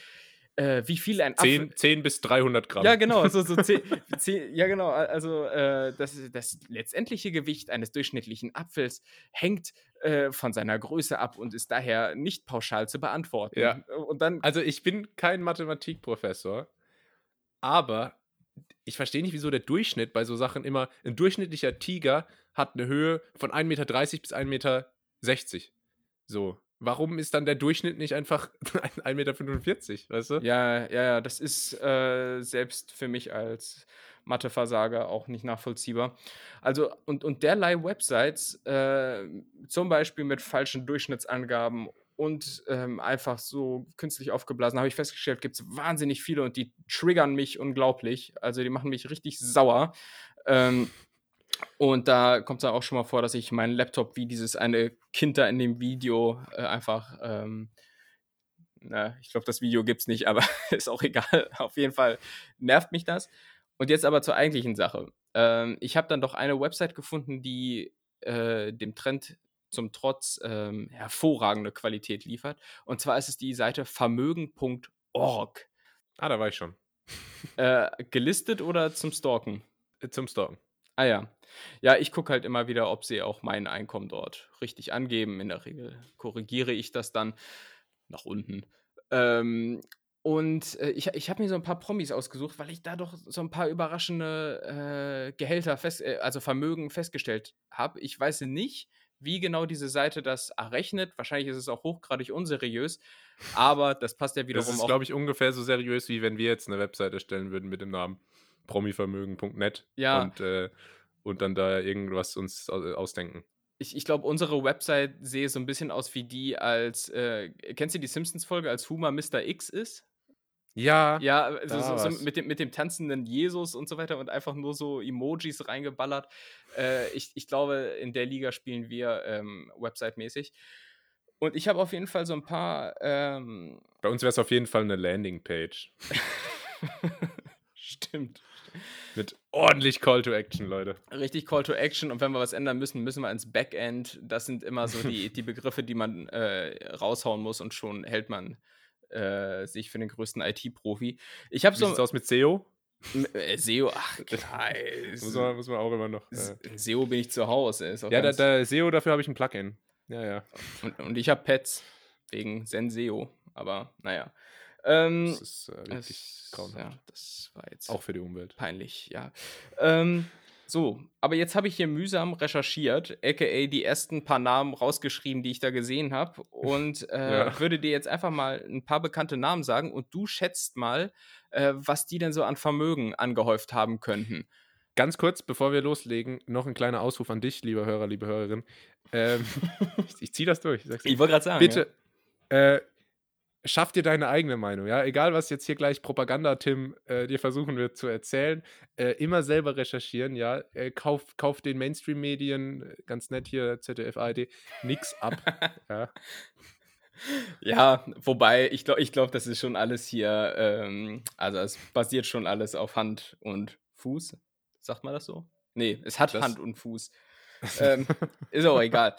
[0.56, 1.70] äh, wie viel ein Apfel.
[1.70, 2.86] 10, 10 bis 300 Gramm.
[2.86, 3.82] Ja, genau, so, so zehn,
[4.18, 10.54] zehn, ja, genau, also äh, das, das letztendliche Gewicht eines durchschnittlichen Apfels hängt äh, von
[10.54, 13.60] seiner Größe ab und ist daher nicht pauschal zu beantworten.
[13.60, 13.84] Ja.
[14.08, 16.68] Und dann, Also ich bin kein Mathematikprofessor,
[17.62, 18.18] aber
[18.84, 22.88] ich verstehe nicht, wieso der Durchschnitt bei so Sachen immer, ein durchschnittlicher Tiger hat eine
[22.88, 24.92] Höhe von 1,30 Meter bis 1,60 Meter.
[26.26, 26.60] So.
[26.84, 30.36] Warum ist dann der Durchschnitt nicht einfach 1,45 Meter, weißt du?
[30.39, 33.86] ja, ja, ja, das ist äh, selbst für mich als
[34.26, 36.17] Matheversager auch nicht nachvollziehbar.
[36.60, 39.28] Also, und, und derlei Websites, äh,
[39.67, 45.56] zum Beispiel mit falschen Durchschnittsangaben und ähm, einfach so künstlich aufgeblasen, habe ich festgestellt, gibt
[45.60, 48.34] es wahnsinnig viele und die triggern mich unglaublich.
[48.41, 49.94] Also die machen mich richtig sauer.
[50.48, 50.89] Ähm,
[51.78, 54.56] und da kommt es dann auch schon mal vor, dass ich meinen Laptop wie dieses
[54.56, 57.69] eine Kind da in dem Video äh, einfach, ähm,
[58.80, 61.50] na, ich glaube, das Video gibt es nicht, aber ist auch egal.
[61.58, 62.17] Auf jeden Fall
[62.60, 63.30] nervt mich das.
[63.78, 65.12] Und jetzt aber zur eigentlichen Sache.
[65.34, 69.38] Ähm, ich habe dann doch eine Website gefunden, die äh, dem Trend
[69.69, 72.60] zum Trotz ähm, hervorragende Qualität liefert.
[72.86, 75.69] Und zwar ist es die Seite vermögen.org.
[76.17, 76.76] Ah, da war ich schon.
[77.58, 79.63] Äh, gelistet oder zum Stalken?
[80.00, 80.58] Äh, Zum Stalken.
[81.02, 81.28] Ah ja.
[81.82, 85.42] Ja, ich gucke halt immer wieder, ob sie auch mein Einkommen dort richtig angeben.
[85.42, 87.34] In der Regel korrigiere ich das dann
[88.08, 88.68] nach unten.
[89.10, 89.82] Ähm,
[90.22, 93.16] und äh, ich, ich habe mir so ein paar Promis ausgesucht, weil ich da doch
[93.26, 98.00] so ein paar überraschende äh, Gehälter, fest, äh, also Vermögen festgestellt habe.
[98.00, 98.88] Ich weiß nicht,
[99.20, 101.14] wie genau diese Seite das errechnet.
[101.18, 103.00] Wahrscheinlich ist es auch hochgradig unseriös,
[103.56, 104.88] aber das passt ja wiederum Das ist, auch.
[104.88, 107.90] glaube ich, ungefähr so seriös, wie wenn wir jetzt eine Webseite stellen würden mit dem
[107.90, 108.20] Namen
[108.67, 110.21] promivermögen.net Ja.
[110.21, 110.69] und, äh,
[111.24, 113.43] und dann da irgendwas uns au- ausdenken.
[113.78, 117.95] Ich, ich glaube, unsere Website sehe so ein bisschen aus wie die als, äh, kennst
[117.95, 119.43] du die Simpsons-Folge, als Huma Mr.
[119.43, 120.06] X ist?
[120.74, 122.21] Ja, Ja, also da so, so war's.
[122.21, 126.30] mit, dem, mit dem tanzenden Jesus und so weiter und einfach nur so Emojis reingeballert.
[126.78, 130.54] Äh, ich, ich glaube, in der Liga spielen wir ähm, Website-mäßig.
[131.39, 132.93] Und ich habe auf jeden Fall so ein paar.
[133.02, 135.91] Ähm, bei uns wäre es auf jeden Fall eine Landingpage
[137.74, 138.41] stimmt.
[139.16, 140.96] Mit ordentlich Call to Action, Leute.
[141.12, 142.12] Richtig Call to Action.
[142.12, 144.20] Und wenn wir was ändern müssen, müssen wir ins Backend.
[144.22, 148.30] Das sind immer so die, die Begriffe, die man äh, raushauen muss und schon hält
[148.30, 148.58] man
[149.10, 151.18] äh, sich für den größten IT-Profi.
[151.50, 151.88] Ich habe Wie so.
[151.88, 152.66] sieht's aus mit SEO?
[153.34, 154.74] Äh, SEO, ach, klar,
[155.12, 156.32] Muss man, muss man auch immer noch.
[156.32, 156.78] Äh.
[156.78, 157.96] SEO bin ich zu Hause.
[158.10, 159.78] Ja, da, da SEO, dafür habe ich ein Plugin.
[160.08, 160.44] Ja, ja.
[160.82, 161.84] und, und ich habe Pets
[162.32, 163.30] wegen Senseo.
[163.54, 164.32] Aber naja.
[164.84, 166.80] Ähm, Das ist äh, wirklich es- grauenhaft.
[166.96, 168.56] ja, das war jetzt Auch für die Umwelt.
[168.56, 169.32] peinlich, ja.
[169.80, 170.26] Ähm,
[170.67, 175.52] so, aber jetzt habe ich hier mühsam recherchiert, aka die ersten paar Namen rausgeschrieben, die
[175.52, 176.44] ich da gesehen habe.
[176.50, 177.60] Und äh, Ja.
[177.60, 181.12] würde dir jetzt einfach mal ein paar bekannte Namen sagen und du schätzt mal,
[181.52, 184.48] äh, was die denn so an Vermögen angehäuft haben könnten.
[184.96, 188.63] Ganz kurz, bevor wir loslegen, noch ein kleiner Ausruf an dich, lieber Hörer, liebe Hörerin.
[189.13, 189.46] Ähm,
[190.08, 190.86] ich ich ziehe das durch.
[190.86, 191.06] Ich.
[191.06, 191.60] Ich wollte gerade sagen.
[191.60, 191.94] Bitte,
[192.50, 192.80] äh,
[193.65, 195.04] schaff dir deine eigene Meinung, ja.
[195.04, 198.63] Egal, was jetzt hier gleich Propaganda-Tim äh, dir versuchen wird zu erzählen,
[198.95, 200.63] äh, immer selber recherchieren, ja.
[200.74, 204.47] Äh, kauf, kauf den Mainstream-Medien, äh, ganz nett hier, ZDF, ARD,
[204.84, 205.41] nix ab.
[205.89, 206.12] ja.
[207.60, 212.26] Ja, wobei, ich glaube, ich glaub, das ist schon alles hier, ähm, also es basiert
[212.26, 214.38] schon alles auf Hand und Fuß.
[214.80, 215.45] Sagt man das so?
[215.76, 217.12] Nee, es hat Das- Hand und Fuß.
[217.80, 218.08] Ähm,
[218.52, 219.15] ist auch egal.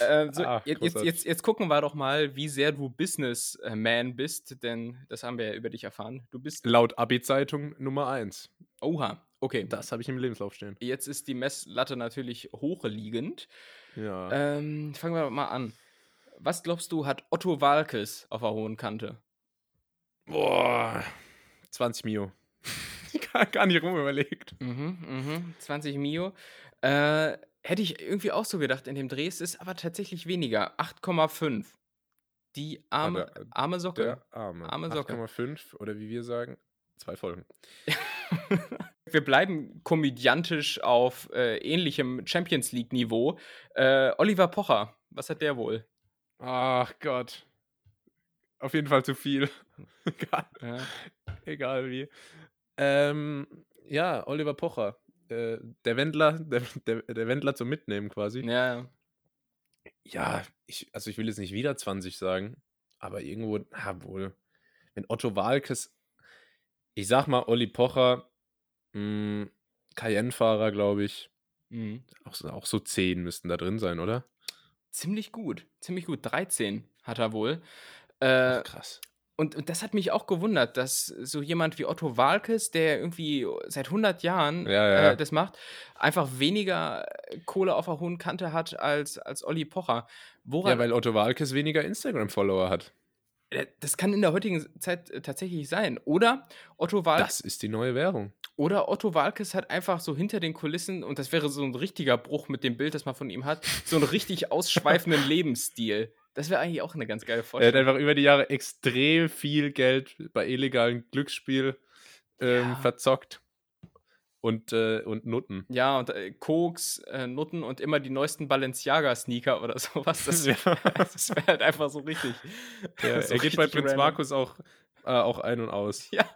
[0.00, 4.62] Ähm, so, Ah, jetzt, jetzt, jetzt gucken wir doch mal, wie sehr du Businessman bist,
[4.62, 6.26] denn das haben wir ja über dich erfahren.
[6.30, 6.66] Du bist.
[6.66, 8.50] Laut Abi-Zeitung Nummer 1.
[8.80, 9.66] Oha, okay.
[9.68, 10.76] Das habe ich im Lebenslauf stehen.
[10.80, 13.48] Jetzt ist die Messlatte natürlich hochliegend.
[13.96, 14.30] Ja.
[14.32, 15.72] Ähm, fangen wir mal an.
[16.38, 19.18] Was glaubst du, hat Otto Walkes auf der hohen Kante?
[20.26, 21.04] Boah.
[21.70, 22.32] 20 Mio.
[23.32, 24.54] gar, gar nicht rum überlegt.
[24.60, 25.54] Mhm, mhm.
[25.58, 26.32] 20 Mio.
[26.80, 29.26] Äh, hätte ich irgendwie auch so gedacht in dem Dreh.
[29.26, 30.78] Es ist aber tatsächlich weniger.
[30.78, 31.64] 8,5.
[32.56, 34.02] Die arme, der- arme Socke.
[34.04, 34.70] Der Arme.
[34.70, 35.14] Arme Socke.
[35.14, 36.56] 8,5 oder wie wir sagen,
[36.98, 37.44] zwei Folgen.
[39.06, 43.38] Wir bleiben komödiantisch auf äh, ähnlichem Champions League-Niveau.
[43.74, 45.86] Äh, Oliver Pocher, was hat der wohl?
[46.38, 47.46] Ach Gott.
[48.58, 49.48] Auf jeden Fall zu viel.
[50.06, 50.78] egal, Ja.
[51.44, 52.08] egal wie.
[52.76, 53.46] Ähm,
[53.86, 54.98] ja, Oliver Pocher.
[55.28, 58.40] Äh, der Wendler, der, der, der Wendler zum Mitnehmen quasi.
[58.40, 58.88] ja.
[60.06, 62.56] Ja, ich, also ich will jetzt nicht wieder 20 sagen,
[62.98, 64.34] aber irgendwo, na wohl.
[64.94, 65.94] Wenn Otto Walkes,
[66.94, 68.30] ich sag mal, Olli Pocher,
[68.92, 69.48] mh,
[69.94, 71.30] Cayenne-Fahrer, glaube ich,
[71.70, 72.04] Mhm.
[72.24, 74.24] auch, so- auch so 10 müssten da drin sein, oder?
[74.90, 75.66] Ziemlich gut.
[75.80, 76.20] Ziemlich gut.
[76.22, 77.60] 13 hat er wohl.
[78.20, 79.00] Äh, krass.
[79.36, 83.46] Und, und das hat mich auch gewundert, dass so jemand wie Otto Walkes, der irgendwie
[83.66, 85.10] seit 100 Jahren Ja, ja.
[85.10, 85.58] Äh, das macht,
[85.96, 87.04] einfach weniger
[87.44, 90.06] Kohle auf der hohen Kante hat als, als Olli Pocher.
[90.44, 92.92] Woran, Ja, weil Otto Walkes weniger Instagram-Follower hat.
[93.50, 95.98] Äh, das kann in der heutigen Zeit äh, tatsächlich sein.
[96.04, 98.32] Oder Otto, Wal Das ist die neue Währung.
[98.56, 102.16] oder Otto Walkes hat einfach so hinter den Kulissen, und das wäre so ein richtiger
[102.16, 106.12] Bruch mit dem Bild, das man von ihm hat, so einen richtig ausschweifenden Lebensstil.
[106.34, 107.80] Das wäre eigentlich auch eine ganz geile Er hat Vorstellung.
[107.88, 111.78] einfach über die Jahre extrem viel Geld bei illegalen Glücksspiel
[112.40, 112.74] ähm, Ja.
[112.76, 113.40] verzockt.
[114.40, 115.64] Und, äh, und Nutten.
[115.70, 120.26] Ja, und äh, Koks, äh, Nutten und immer die neuesten Balenciaga-Sneaker oder sowas.
[120.26, 122.34] Das, wäre halt einfach so richtig.
[123.02, 123.96] Ja, so er geht bei Prinz random.
[123.96, 124.58] Markus auch,
[125.04, 126.10] äh, auch ein und aus.
[126.10, 126.28] Ja.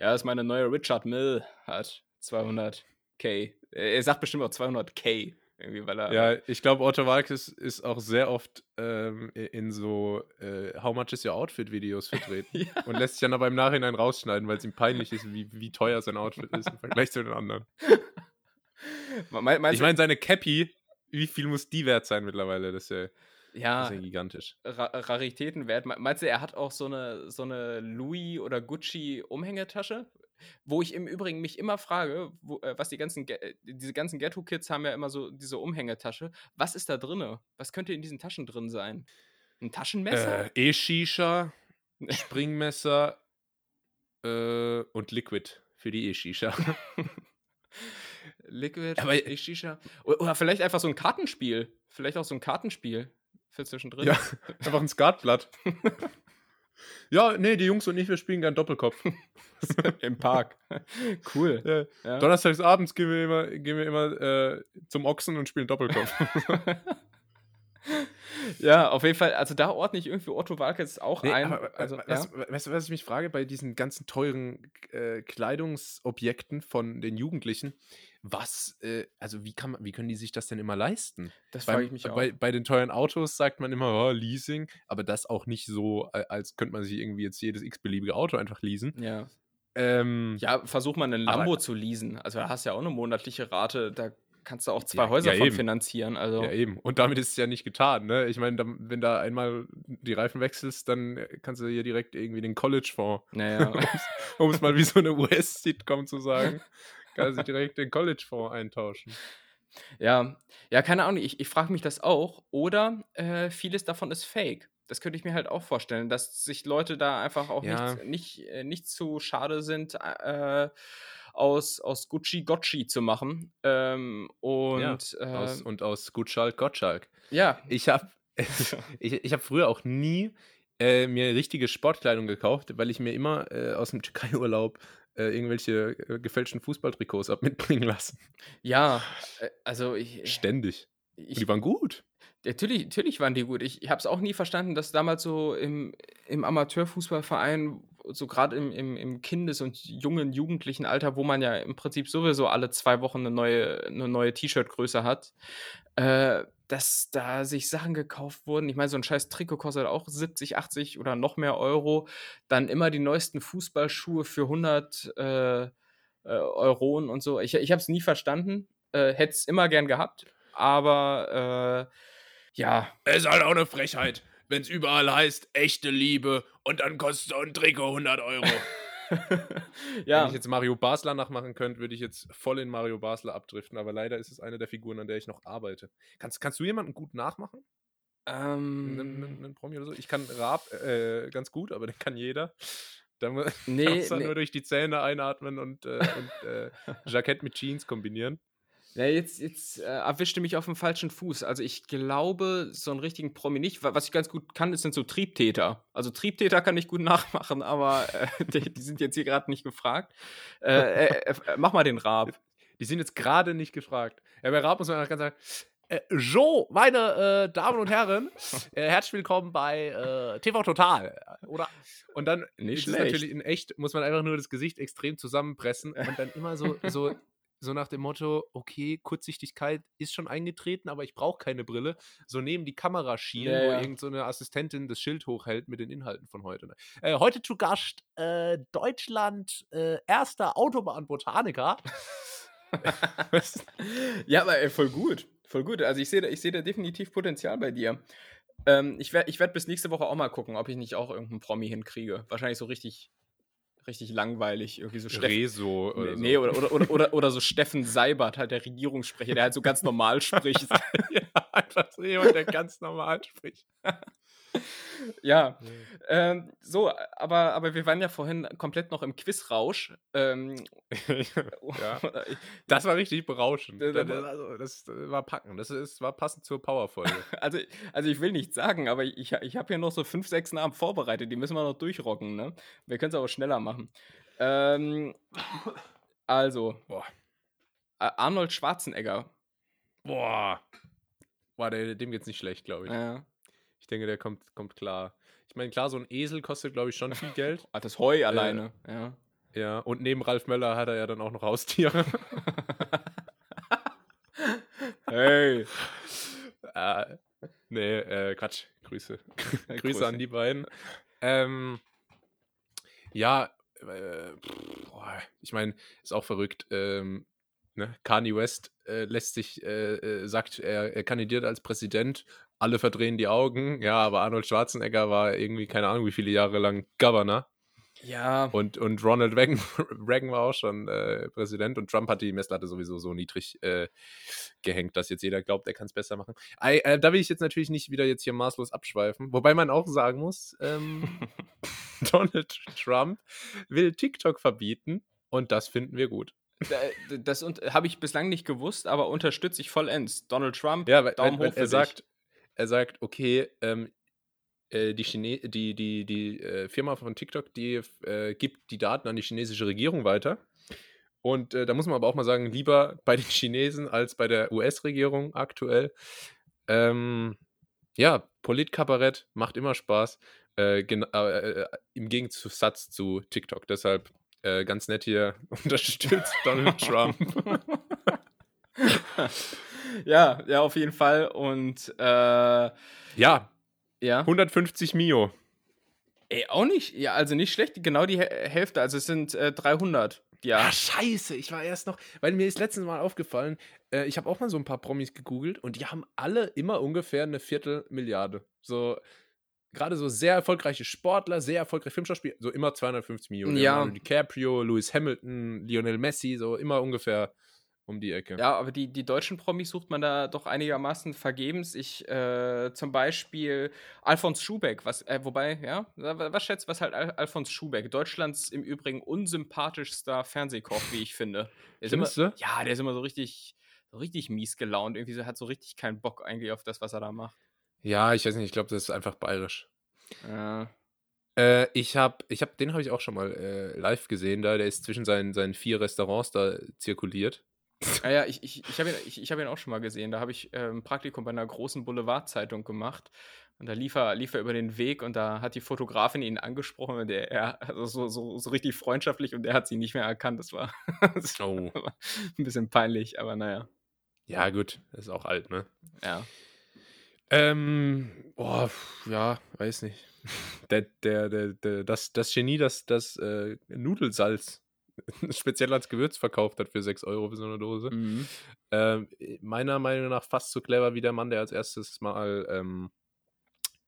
[0.00, 2.82] Ja, das ist meine neue Richard Mill, hat 200k.
[3.22, 6.12] Äh, Er sagt bestimmt auch 200k, irgendwie, weil er.
[6.12, 11.12] Ja, ich glaube, Otto Walkes ist auch sehr oft ähm, in so äh, How much
[11.12, 12.48] is your Outfit-Videos vertreten.
[12.76, 12.82] Ja.
[12.86, 15.70] Und lässt sich dann aber im Nachhinein rausschneiden, weil es ihm peinlich ist, wie, wie
[15.72, 17.64] teuer sein Outfit ist im Vergleich zu den anderen.
[19.30, 20.74] Me- Ich meine, seine Cappy,
[21.10, 22.72] wie viel muss die wert sein mittlerweile?
[22.72, 23.08] Das ist ja,
[23.54, 24.56] ja, das ist ja gigantisch.
[24.64, 25.86] Ra Raritätenwert.
[25.86, 30.06] Me- Meinst du, er hat auch so eine, so eine Louis- oder Gucci-Umhängetasche?
[30.64, 33.92] Wo ich im Übrigen mich immer frage, wo, äh, was die ganzen, Ge- äh, diese
[33.92, 36.30] ganzen Ghetto-Kids haben ja immer so diese Umhängetasche.
[36.56, 37.40] Was ist da drinne?
[37.56, 39.06] Was könnte in diesen Taschen drin sein?
[39.60, 40.46] Ein Taschenmesser?
[40.56, 41.52] Äh, E-Shisha,
[42.08, 43.22] Springmesser
[44.24, 46.52] äh, und Liquid für die E-Shisha.
[48.48, 49.78] Liquid, Aber- E-Shisha.
[50.04, 51.72] Oder, oder vielleicht einfach so ein Kartenspiel.
[51.88, 53.14] Vielleicht auch so ein Kartenspiel
[53.50, 54.06] für zwischendrin.
[54.06, 54.18] Ja,
[54.58, 55.50] einfach ein Skatblatt.
[57.10, 58.96] ja, nee, die Jungs und ich, wir spielen gern Doppelkopf.
[60.00, 60.56] Im Park.
[61.34, 61.62] cool.
[62.04, 62.10] Ja.
[62.10, 62.18] Ja.
[62.18, 66.12] Donnerstags abends gehen wir immer, gehen wir immer äh, zum Ochsen und spielen Doppelkopf.
[68.58, 69.34] ja, auf jeden Fall.
[69.34, 71.52] Also da ordne ich irgendwie Otto Walkes auch Nee, ein.
[71.52, 72.48] aber, also, was, ja.
[72.48, 77.74] weißt du, was ich mich frage bei diesen ganzen teuren äh, Kleidungsobjekten von den Jugendlichen?
[78.24, 81.32] Was, äh, also wie, kann man, wie können die sich das denn immer leisten?
[81.50, 82.14] Das frage ich mich auch.
[82.14, 86.04] bei, bei den teuren Autos sagt man immer, oh, Leasing, aber das auch nicht so,
[86.12, 88.94] als könnte man sich irgendwie jetzt jedes x-beliebige Auto einfach leasen.
[89.02, 89.28] ja.
[89.74, 92.18] Ähm, ja, versuch mal einen Aber- Lambo zu leasen.
[92.18, 93.90] Also da hast du ja auch eine monatliche Rate.
[93.90, 94.10] Da
[94.44, 95.56] kannst du auch zwei Ja, Häuser ja, von eben.
[95.56, 96.18] finanzieren.
[96.18, 96.76] Also, Ja, eben.
[96.76, 98.26] Und damit ist es ja nicht getan, ne?
[98.26, 102.42] Ich meine, wenn da einmal die Reifen wechselst, dann äh, kannst du hier direkt irgendwie
[102.42, 103.72] den College-Fonds, naja.
[104.38, 106.60] um es mal wie so eine US-Sitcom zu sagen,
[107.14, 109.18] kannst du direkt den College-Fonds eintauschen.
[109.98, 110.36] Ja,
[110.70, 112.42] ja, keine Ahnung, ich, ich frage mich das auch.
[112.50, 114.68] Oder äh, vieles davon ist fake.
[114.86, 117.68] Das könnte ich mir halt auch vorstellen, dass sich Leute da einfach auch Ja.
[117.68, 120.68] nicht, nicht, äh, nicht zu schade sind, äh,
[121.32, 123.52] aus, aus Gucci Gotchi zu machen.
[123.62, 127.08] Ähm, und äh, Aus, und aus Gutschalk, Gottschalk.
[127.30, 128.10] ja, Ich habe
[129.00, 130.34] ich, ich hab früher auch nie
[130.78, 134.78] äh, mir richtige Sportkleidung gekauft, weil ich mir immer äh, aus dem Türkei-Urlaub
[135.14, 138.18] äh, irgendwelche äh, gefälschten Fußballtrikots hab mitbringen lassen.
[138.62, 139.02] ja,
[139.40, 140.88] äh, also ich, Ständig.
[141.16, 142.04] Und ich die waren gut.
[142.44, 143.62] Natürlich, natürlich waren die gut.
[143.62, 145.94] Ich, ich habe es auch nie verstanden, dass damals so im,
[146.26, 151.56] im Amateurfußballverein, so gerade im, im, im Kindes- und jungen, jugendlichen Alter, wo man ja
[151.56, 155.32] im Prinzip sowieso alle zwei Wochen eine neue, eine neue T-Shirt-Größe hat,
[155.94, 158.66] äh, dass da sich Sachen gekauft wurden.
[158.70, 162.08] Ich meine, so ein scheiß Trikot kostet auch 70, 80 oder noch mehr Euro.
[162.48, 165.68] Dann immer die neuesten Fußballschuhe für 100 äh, äh,
[166.24, 167.40] Euronen und so.
[167.40, 168.68] Ich, ich habe es nie verstanden.
[168.92, 170.24] Äh, Hätte es immer gern gehabt.
[170.54, 171.94] Aber äh,
[172.54, 176.96] ja, Es ist halt auch eine Frechheit, wenn es überall heißt, echte Liebe und dann
[176.96, 178.46] kostet so ein Trikot 100 Euro.
[180.04, 183.34] Wenn ja, ich jetzt Mario Basler nachmachen könnte, würde ich jetzt voll in Mario Basler
[183.34, 185.90] abdriften, aber leider ist es eine der Figuren, an der ich noch arbeite.
[186.18, 187.64] Kannst, kannst du jemanden gut nachmachen?
[188.24, 189.92] Einen, einen, ähm, einen Promi oder so?
[189.92, 192.54] Ich kann Raab äh, ganz gut, aber den kann jeder.
[193.18, 196.70] Da mu- nee, kannst du nee, nur durch die Zähne einatmen und, äh, und äh,
[197.06, 198.40] Jackett mit Jeans kombinieren.
[198.94, 201.42] Ja, jetzt, jetzt äh, erwischte mich auf dem falschen Fuß.
[201.44, 203.82] Also ich glaube, so einen richtigen Promi nicht.
[203.82, 205.84] Wa- Was ich ganz gut kann, ist- sind so Triebtäter.
[205.92, 209.64] Also Triebtäter kann ich gut nachmachen, aber äh, die, die sind jetzt hier gerade nicht
[209.64, 210.12] gefragt.
[210.60, 212.38] Äh, äh, äh, mach mal den Raab.
[212.80, 214.20] Die sind jetzt gerade nicht gefragt.
[214.42, 215.36] Ja, bei Raab muss man ganz sagen,
[215.88, 218.30] äh, Jo, meine äh, Damen und Herren,
[218.74, 221.18] äh, herzlich willkommen bei äh, TV Total.
[221.46, 221.68] Oder?
[222.14, 223.12] Und dann Nicht ist es schlecht.
[223.12, 226.78] natürlich in echt, muss man einfach nur das Gesicht extrem zusammenpressen und dann immer so,
[226.88, 227.14] so,
[227.62, 231.96] so nach dem Motto, okay, Kurzsichtigkeit ist schon eingetreten, aber ich brauche keine Brille.
[232.26, 233.80] So neben die Kamera schielen, Ja, wo ja.
[233.80, 236.68] irgend so eine Assistentin das Schild hochhält mit den Inhalten von heute.
[237.02, 241.76] Äh, heute zu Gast äh, Deutschland äh, erster Autobahnbotaniker.
[244.26, 245.28] Ja, aber ey, voll gut.
[245.46, 245.82] Voll gut.
[245.82, 248.00] Also ich sehe da, ich sehe da definitiv Potenzial bei dir.
[248.64, 251.10] Ähm, ich werde ich werd bis nächste Woche auch mal gucken, ob ich nicht auch
[251.10, 252.24] irgendeinen Promi hinkriege.
[252.30, 253.10] Wahrscheinlich so richtig,
[253.86, 254.78] richtig langweilig.
[254.78, 255.26] Irgendwie so Steffen.
[255.26, 259.44] Rezo oder Nee, oder, oder, oder, oder, oder so Steffen Seibert, halt der Regierungssprecher, der
[259.44, 260.66] halt so ganz normal spricht.
[261.10, 263.66] ja, einfach so jemand, der ganz normal spricht.
[265.22, 265.58] ja.
[266.08, 269.94] Ähm, so, aber, aber wir waren ja vorhin komplett noch im Quizrausch.
[270.14, 270.56] Ähm,
[271.08, 272.00] ja.
[272.66, 273.82] Das war richtig berauschend.
[273.82, 275.56] Also, das war packen.
[275.56, 277.12] Das ist, war passend zur Powerfolge.
[277.40, 277.58] also,
[277.92, 280.72] also ich will nichts sagen, aber ich, ich habe hier noch so fünf, sechs Namen
[280.72, 282.54] vorbereitet, die müssen wir noch durchrocken, ne?
[282.86, 283.90] Wir können es aber schneller machen.
[284.38, 285.14] Ähm,
[286.26, 287.04] also, Boah.
[287.98, 289.30] Arnold Schwarzenegger.
[290.02, 290.60] Boah.
[291.56, 292.92] Boah, der, dem geht's nicht schlecht, glaube ich.
[292.92, 293.24] Ja.
[293.92, 295.12] Ich denke, der kommt, kommt klar.
[295.50, 297.68] Ich meine, klar, so ein Esel kostet, glaube ich, schon viel Geld.
[297.72, 298.72] Ah, das Heu alleine.
[298.88, 299.12] Ja.
[299.54, 302.06] Ja, und neben Ralf Möller hat er ja dann auch noch Haustiere.
[305.06, 305.66] Hey.
[306.74, 307.18] äh,
[307.68, 308.64] nee, äh, Quatsch.
[308.84, 309.18] Grüße.
[309.36, 310.06] Grüße Grüße.
[310.06, 310.64] an die beiden.
[311.20, 311.78] Ähm,
[313.12, 313.50] ja,
[313.82, 314.30] äh,
[314.88, 316.66] boah, ich meine, ist auch verrückt.
[316.70, 317.26] Ähm,
[317.74, 317.94] ne?
[318.04, 322.24] Kanye West äh, lässt sich, äh, äh, sagt, er, er kandidiert als Präsident.
[322.62, 323.82] Alle verdrehen die Augen.
[323.82, 327.48] Ja, aber Arnold Schwarzenegger war irgendwie, keine Ahnung, wie viele Jahre lang Governor.
[328.04, 328.44] Ja.
[328.52, 329.58] Und, und Ronald Reagan,
[330.06, 333.88] Reagan war auch schon äh, Präsident und Trump hat die Messlatte sowieso so niedrig äh,
[334.62, 336.34] gehängt, dass jetzt jeder glaubt, er kann es besser machen.
[336.56, 339.68] Ei, äh, da will ich jetzt natürlich nicht wieder jetzt hier maßlos abschweifen, wobei man
[339.68, 341.02] auch sagen muss, ähm,
[342.12, 343.18] Donald Trump
[343.70, 346.32] will TikTok verbieten und das finden wir gut.
[347.24, 350.28] Das habe ich bislang nicht gewusst, aber unterstütze ich vollends.
[350.28, 352.04] Donald Trump, ja, weil, Daumen hoch für er sagt,
[352.54, 353.90] er sagt, okay, ähm,
[354.70, 359.08] äh, die, Chine die, die, die äh, Firma von TikTok, die äh, gibt die Daten
[359.08, 360.38] an die chinesische Regierung weiter.
[361.20, 364.28] Und äh, da muss man aber auch mal sagen, lieber bei den Chinesen als bei
[364.28, 365.92] der US-Regierung aktuell.
[366.68, 367.36] Ähm,
[367.96, 370.18] ja, Politkabarett macht immer Spaß.
[370.58, 370.80] Äh,
[371.94, 373.66] Im Gegensatz zu TikTok.
[373.66, 374.10] Deshalb
[374.42, 377.16] ganz nett hier unterstützt Donald Trump.
[380.04, 381.26] ja, ja, auf jeden Fall.
[381.28, 383.48] Und ja,
[384.00, 385.30] ja, 150 Mio.
[386.28, 386.94] Ey, auch nicht.
[386.94, 387.82] Ja, also nicht schlecht.
[387.82, 388.80] Genau die Hälfte.
[388.80, 390.22] Also es sind äh, 300.
[390.42, 390.58] Ja.
[390.58, 391.36] Ah, scheiße.
[391.36, 393.58] Ich war erst noch, weil mir ist letztes Mal aufgefallen,
[393.92, 396.80] äh, ich habe auch mal so ein paar Promis gegoogelt und die haben alle immer
[396.80, 398.44] ungefähr eine Viertelmilliarde.
[398.62, 398.98] So,
[399.72, 403.56] gerade so sehr erfolgreiche Sportler, sehr erfolgreiche Filmschauspieler, so immer 250 Millionen.
[403.58, 403.86] Ja.
[403.86, 407.34] DiCaprio, Lewis Hamilton, Lionel Messi, so immer ungefähr
[407.86, 408.36] um die Ecke.
[408.38, 411.74] Ja, aber die, die deutschen Promis sucht man da doch einigermaßen vergebens.
[411.74, 413.70] Ich, äh, zum Beispiel
[414.02, 418.62] Alfons Schubeck, was, äh, wobei, ja, was schätzt, was halt Al Alfons Schubeck, Deutschlands im
[418.62, 421.50] Übrigen unsympathischster Fernsehkoch, wie ich finde.
[421.80, 422.36] Der Findest immer, du?
[422.36, 423.56] Ja, der ist immer so richtig,
[423.90, 424.96] so richtig mies gelaunt.
[424.96, 427.38] Irgendwie so, hat so richtig keinen Bock eigentlich auf das, was er da macht.
[427.82, 429.68] Ja, ich weiß nicht, ich glaube, das ist einfach bayerisch.
[430.28, 430.70] Ja.
[431.36, 434.56] Äh, ich habe, ich hab, den habe ich auch schon mal äh, live gesehen, da
[434.56, 437.42] der ist zwischen seinen, seinen vier Restaurants da zirkuliert.
[438.02, 440.10] Ah ja, ich, ich, ich habe ihn, ich, ich hab ihn auch schon mal gesehen.
[440.10, 443.10] Da habe ich äh, ein Praktikum bei einer großen Boulevardzeitung gemacht.
[443.58, 446.38] Und da lief er, lief er über den Weg und da hat die Fotografin ihn
[446.38, 449.94] angesprochen und der, er, also so, so, so richtig freundschaftlich und der hat sie nicht
[449.94, 450.40] mehr erkannt.
[450.40, 450.74] Das war,
[451.14, 451.70] das oh.
[451.72, 451.96] war
[452.38, 453.68] ein bisschen peinlich, aber naja.
[454.26, 455.66] Ja, gut, ist auch alt, ne?
[456.02, 456.24] Ja.
[457.30, 458.70] Ähm, boah,
[459.06, 460.04] ja, weiß nicht.
[460.70, 464.61] Der, der, der, der, das, das Genie, das, das äh, Nudelsalz
[465.30, 467.90] speziell als Gewürz verkauft hat für 6 Euro für so eine Dose.
[467.90, 468.26] Mhm.
[468.70, 469.08] Ähm,
[469.40, 472.90] meiner Meinung nach fast so clever wie der Mann, der als erstes mal ähm,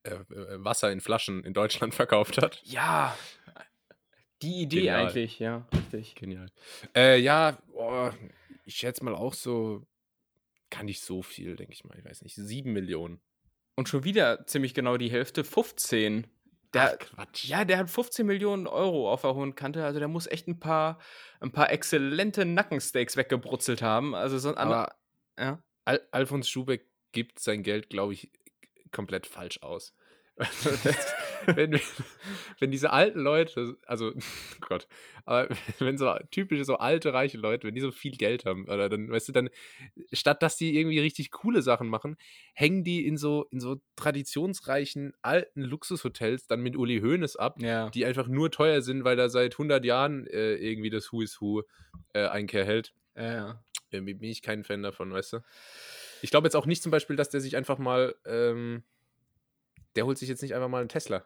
[0.02, 2.60] äh, äh Wasser in Flaschen in Deutschland verkauft hat.
[2.64, 3.16] Ja,
[4.42, 5.06] die Idee Genial.
[5.06, 6.14] eigentlich, ja, richtig.
[6.16, 6.46] Genial.
[6.94, 8.10] Äh, ja, oh,
[8.64, 9.86] ich schätze mal auch so,
[10.70, 13.20] kann nicht so viel, denke ich mal, ich weiß nicht, 7 Millionen.
[13.76, 16.26] Und schon wieder ziemlich genau die Hälfte, 15.
[16.74, 17.44] Der, Ach, Quatsch.
[17.44, 19.84] Ja, der hat 15 Millionen Euro auf der hohen Kante.
[19.84, 20.98] Also der muss echt ein paar,
[21.40, 24.14] ein paar exzellente Nackensteaks weggebrutzelt haben.
[24.14, 24.94] Also so ein anderer.
[25.38, 25.62] Ja.
[25.84, 28.30] Al Alfons Schubeck gibt sein Geld, glaube ich,
[28.90, 29.94] komplett falsch aus.
[31.56, 31.78] wenn,
[32.58, 34.12] wenn diese alten Leute, also
[34.60, 34.86] Gott,
[35.24, 38.88] aber wenn so typische, so alte, reiche Leute, wenn die so viel Geld haben, oder
[38.88, 39.50] dann, weißt du, dann,
[40.12, 42.16] statt dass die irgendwie richtig coole Sachen machen,
[42.54, 47.90] hängen die in so, in so traditionsreichen, alten Luxushotels dann mit Uli Hoeneß ab, ja.
[47.90, 51.40] die einfach nur teuer sind, weil da seit 100 Jahren äh, irgendwie das Who is
[51.40, 51.62] Who
[52.12, 52.94] äh, Einkehr hält.
[53.16, 53.64] Ja, ja.
[53.90, 55.38] Irgendwie bin ich kein Fan davon, weißt du.
[56.22, 58.82] Ich glaube jetzt auch nicht zum Beispiel, dass der sich einfach mal ähm,
[59.96, 61.24] der holt sich jetzt nicht einfach mal einen Tesla.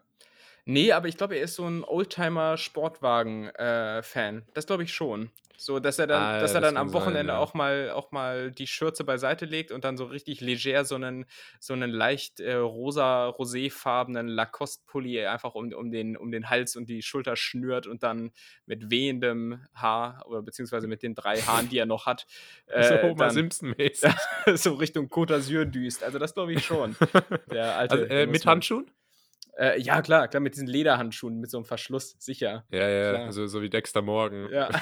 [0.70, 4.38] Nee, aber ich glaube, er ist so ein Oldtimer-Sportwagen-Fan.
[4.38, 5.30] Äh, das glaube ich schon.
[5.56, 7.38] So, dass er dann, ah, dass er dann am Wochenende sein, ja.
[7.38, 11.24] auch, mal, auch mal die Schürze beiseite legt und dann so richtig leger so einen,
[11.58, 16.90] so einen leicht äh, rosa, roséfarbenen Lacoste-Pulli einfach um, um, den, um den Hals und
[16.90, 18.30] die Schulter schnürt und dann
[18.66, 22.26] mit wehendem Haar oder beziehungsweise mit den drei Haaren, die er noch hat,
[22.66, 24.12] äh, so Homer Simpson-mäßig.
[24.54, 26.04] so Richtung Côte d'Azur düst.
[26.04, 26.94] Also das glaube ich schon.
[27.50, 28.90] Der alte, also, äh, mit Handschuhen?
[29.58, 32.64] Äh, ja, klar, klar, mit diesen Lederhandschuhen, mit so einem Verschluss, sicher.
[32.70, 33.26] Ja, ja, klar.
[33.26, 34.48] also so wie Dexter Morgan.
[34.52, 34.68] Ja.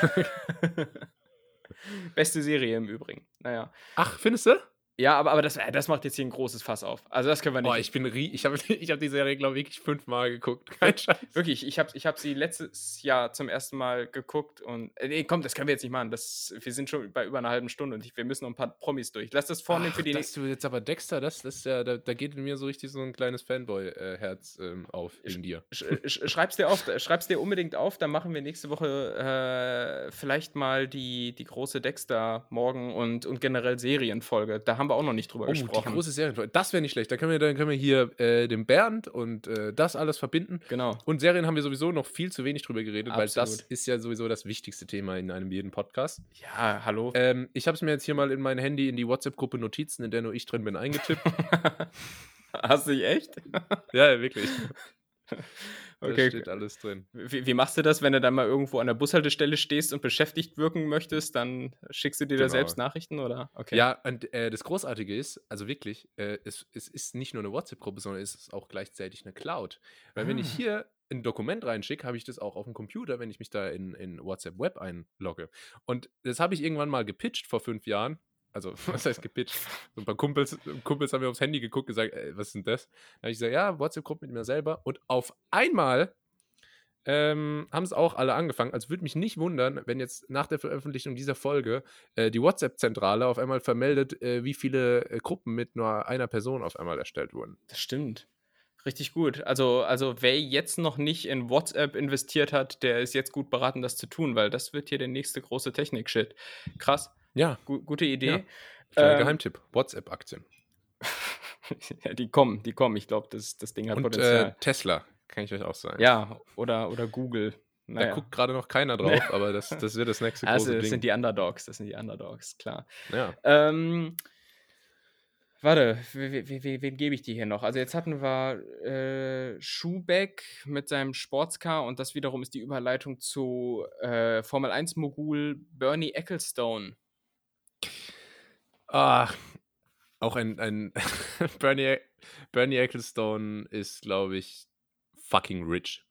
[2.15, 3.27] Beste Serie im Übrigen.
[3.39, 3.73] Naja.
[3.97, 4.57] Ach, findest du?
[4.99, 7.03] Ja, aber, aber das, äh, das macht jetzt hier ein großes Fass auf.
[7.11, 7.71] Also das können wir nicht.
[7.71, 10.71] Boah, ich bin ich habe ich hab die Serie, glaube ich, wirklich fünfmal geguckt.
[10.81, 11.19] Kein Scheiß.
[11.35, 15.25] Wirklich, ich habe ich hab sie letztes Jahr zum ersten Mal geguckt und äh, nee,
[15.25, 16.11] komm, das können wir jetzt nicht machen.
[16.11, 18.55] Das, wir sind schon bei über einer halben Stunde und ich, wir müssen noch ein
[18.55, 19.31] paar Promis durch.
[19.33, 20.41] Lass das vornehmen für die nächste.
[20.41, 23.01] du jetzt aber Dexter, das, das ja, da, da geht in mir so richtig so
[23.01, 25.63] ein kleines Fanboy-Herz ähm, auf in dir.
[25.73, 30.11] Sch, sch, schreib's dir auf, schreib's dir unbedingt auf, dann machen wir nächste Woche äh,
[30.13, 34.61] vielleicht mal die, die große Dexter morgen und, und generell Serienfolge.
[34.61, 35.89] Da haben wir auch noch nicht drüber oh, gesprochen.
[35.89, 36.49] Die große Serie.
[36.49, 37.11] Das wäre nicht schlecht.
[37.11, 40.61] Da können wir, dann können wir hier äh, den Bernd und äh, das alles verbinden.
[40.69, 40.99] Genau.
[41.05, 43.37] Und Serien haben wir sowieso noch viel zu wenig drüber geredet, Absolut.
[43.37, 46.21] weil das ist ja sowieso das wichtigste Thema in einem jeden Podcast.
[46.35, 47.13] Ja, hallo.
[47.15, 50.05] Ähm, ich habe es mir jetzt hier mal in mein Handy in die WhatsApp-Gruppe Notizen,
[50.05, 51.23] in der nur ich drin bin, eingetippt.
[52.53, 53.37] Hast du dich echt?
[53.93, 54.49] ja, wirklich.
[55.99, 56.25] Okay.
[56.25, 57.07] Da steht alles drin.
[57.15, 60.03] Wie, wie, machst du das, wenn du dann mal irgendwo an der Bushaltestelle stehst und
[60.03, 61.35] beschäftigt wirken möchtest?
[61.35, 62.45] Dann schickst du dir genau.
[62.45, 63.51] da selbst Nachrichten oder?
[63.55, 63.77] Okay.
[63.77, 67.51] Ja, und äh, das Großartige ist, also wirklich, äh, es, es ist nicht nur eine
[67.51, 69.81] WhatsApp-Gruppe, sondern es ist auch gleichzeitig eine Cloud.
[70.15, 70.29] Weil ah.
[70.29, 70.57] wenn ich ah.
[70.57, 73.69] hier ein Dokument reinschicke, habe ich das auch auf dem Computer, wenn ich mich da
[73.69, 75.49] in, in WhatsApp Web einlogge.
[75.87, 78.19] Und das habe ich irgendwann mal gepitcht vor fünf Jahren.
[78.57, 79.55] Also, was heißt gepitcht?
[79.95, 82.55] So ein paar Kumpels, Kumpels haben mir aufs Handy geguckt und gesagt, ey, was ist
[82.55, 82.89] denn das?
[82.89, 84.81] Da habe ich gesagt, ja, WhatsApp-Gruppe mit mir selber.
[84.85, 86.15] Und auf einmal
[87.05, 88.73] ähm, haben es auch alle angefangen.
[88.73, 91.85] Also würde mich nicht wundern, wenn jetzt nach der Veröffentlichung dieser Folge
[92.15, 96.63] äh, die WhatsApp-Zentrale auf einmal vermeldet, äh, wie viele äh, Gruppen mit nur einer Person
[96.63, 97.59] auf einmal erstellt wurden.
[97.69, 98.27] Das stimmt.
[98.87, 99.43] Richtig gut.
[99.43, 103.83] Also, also wer jetzt noch nicht in WhatsApp investiert hat, der ist jetzt gut beraten,
[103.83, 106.35] das zu tun, weil das wird hier der nächste große Technik-Shit.
[106.79, 107.11] Krass.
[107.37, 107.59] Ja.
[107.67, 108.45] Gu gute Idee.
[108.97, 109.13] Ja.
[109.13, 110.45] Ähm, Geheimtipp: WhatsApp-Aktien.
[112.05, 112.97] ja, die kommen, die kommen.
[112.97, 114.57] Ich glaube, das, das Ding hat Und äh, Potenzial.
[114.61, 116.01] Tesla, kann ich euch auch sagen.
[116.03, 117.53] ja, oder, oder Google.
[117.89, 118.15] Da Naja.
[118.15, 120.91] guckt gerade noch keiner drauf, aber das, das wird das nächste Also, große das Ding.
[120.91, 122.87] sind die Underdogs, das sind die Underdogs, klar.
[123.13, 123.35] ja.
[123.45, 124.17] Ähm,
[125.61, 127.63] warte, wen, wen gebe ich dir hier noch?
[127.63, 133.21] Also jetzt hatten wir äh, Schubeck mit seinem Sportscar und das wiederum ist die Überleitung
[133.21, 136.97] zu äh, Formel 1-Mogul Bernie Ecclestone.
[138.89, 139.29] Ah,
[140.21, 140.93] auch ein, ein
[141.59, 141.97] Bernie,
[142.53, 144.67] Bernie Ecclestone ist, glaube ich,
[145.29, 146.05] fucking rich.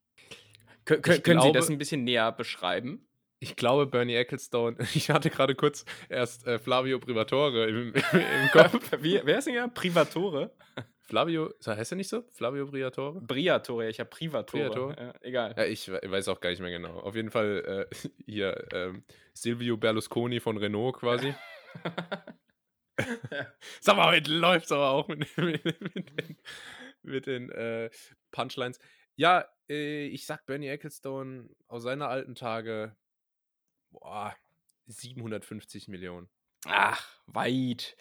[0.86, 3.07] Kö kö Ich können Sie glaube- das ein bisschen näher beschreiben?
[3.39, 8.91] Ich glaube, Bernie Ecclestone, ich hatte gerade kurz erst äh, Flavio Privatore im, im Kopf.
[8.99, 9.68] Wie, wer ist denn ja?
[9.68, 10.51] Privatore?
[11.01, 12.24] Flavio, heißt er nicht so?
[12.32, 13.22] Flavio Privatore?
[13.22, 14.63] Briatore, ich habe Privatore.
[14.70, 14.95] Privatore?
[14.97, 15.53] Ja, egal.
[15.57, 16.99] Ja, ich we- weiß auch gar nicht mehr genau.
[16.99, 19.03] Auf jeden Fall äh, hier ähm,
[19.34, 21.34] Silvio Berlusconi von Renault quasi.
[23.82, 26.38] Sag mal, heute läuft es aber auch mit, mit, mit den,
[27.04, 27.90] mit den äh,
[28.32, 28.80] Punchlines.
[29.16, 32.96] Ja, äh, ich sag Bernie Ecclestone aus seiner alten Tage,
[33.92, 34.36] boah,
[34.88, 36.30] 750 Millionen.
[36.68, 37.96] Ach, weit,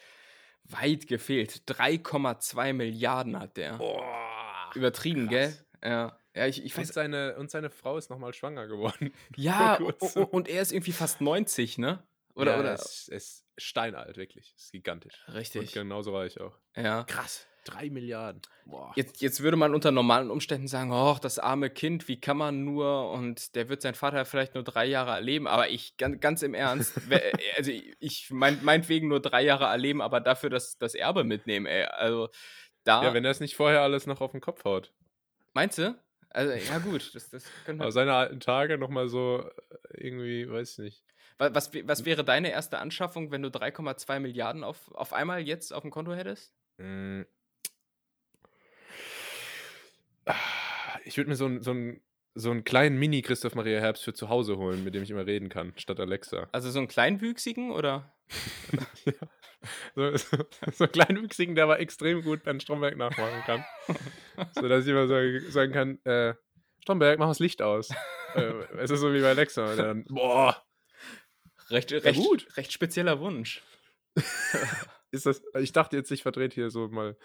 [0.63, 1.63] weit gefehlt.
[1.67, 3.77] 3,2 Milliarden hat der.
[3.77, 4.71] Boah.
[4.75, 5.29] Übertrieben, krass.
[5.29, 5.65] gell?
[5.91, 6.19] Ja.
[6.35, 9.13] Ja, ich, ich Und seine, und seine Frau ist nochmal schwanger geworden.
[9.37, 10.23] Ja, vor u- kurzem.
[10.23, 12.05] u- und er ist irgendwie fast 90, ne?
[12.33, 12.73] Oder, ja, oder?
[12.73, 14.53] Es ist steinalt, wirklich.
[14.55, 15.23] Ist gigantisch.
[15.27, 15.71] Und Richtig.
[15.73, 16.53] genauso war ich auch.
[16.75, 17.03] Ja.
[17.05, 17.47] Krass.
[17.65, 18.43] Drei Milliarden.
[18.65, 18.93] Boah.
[18.95, 22.63] Jetzt, jetzt würde man unter normalen Umständen sagen, oh, das arme Kind, wie kann man
[22.63, 26.43] nur und der wird seinen Vater vielleicht nur drei Jahre erleben, aber ich, ganz, ganz
[26.43, 26.93] im Ernst,
[27.57, 31.85] also ich mein, meinetwegen nur drei Jahre erleben, aber dafür das, das Erbe mitnehmen, ey.
[31.85, 32.29] Also
[32.83, 34.93] da, Ja, wenn er es nicht vorher alles noch auf den Kopf haut.
[35.53, 35.99] meinst du?
[36.29, 40.47] Also ja gut, das, das können wir, Aber seine alten Tage nochmal so äh, irgendwie,
[40.47, 41.03] weiß ich nicht.
[41.37, 45.73] Wa- Was, was wäre deine erste Anschaffung, wenn du 3,2 Milliarden auf, auf einmal jetzt
[45.73, 46.53] auf dem Konto hättest?
[50.25, 50.35] Ah,
[51.03, 51.73] Ich würde mir so einen so
[52.37, 55.47] so einen kleinen Mini-Christoph Maria Herbst für zu Hause holen, mit dem ich immer reden
[55.47, 56.49] kann, statt Alexa.
[56.51, 58.13] Also so einen kleinwüchsigen oder?
[59.05, 59.13] ja.
[59.95, 60.37] so, so,
[60.73, 63.63] so einen kleinwüchsigen, der aber extrem gut Ben Stromberg nachmachen kann.
[64.53, 65.15] so dass ich immer so,
[65.49, 66.33] sagen kann, äh,
[66.81, 67.91] Stromberg, mach das Licht aus.
[68.35, 69.71] äh, es ist so wie bei Alexa.
[69.71, 70.61] Und dann, boah,
[71.69, 72.47] Recht, recht, gut.
[72.57, 73.63] recht spezieller Wunsch.
[75.11, 77.17] ist das, ich dachte jetzt, ich vertrete hier so mal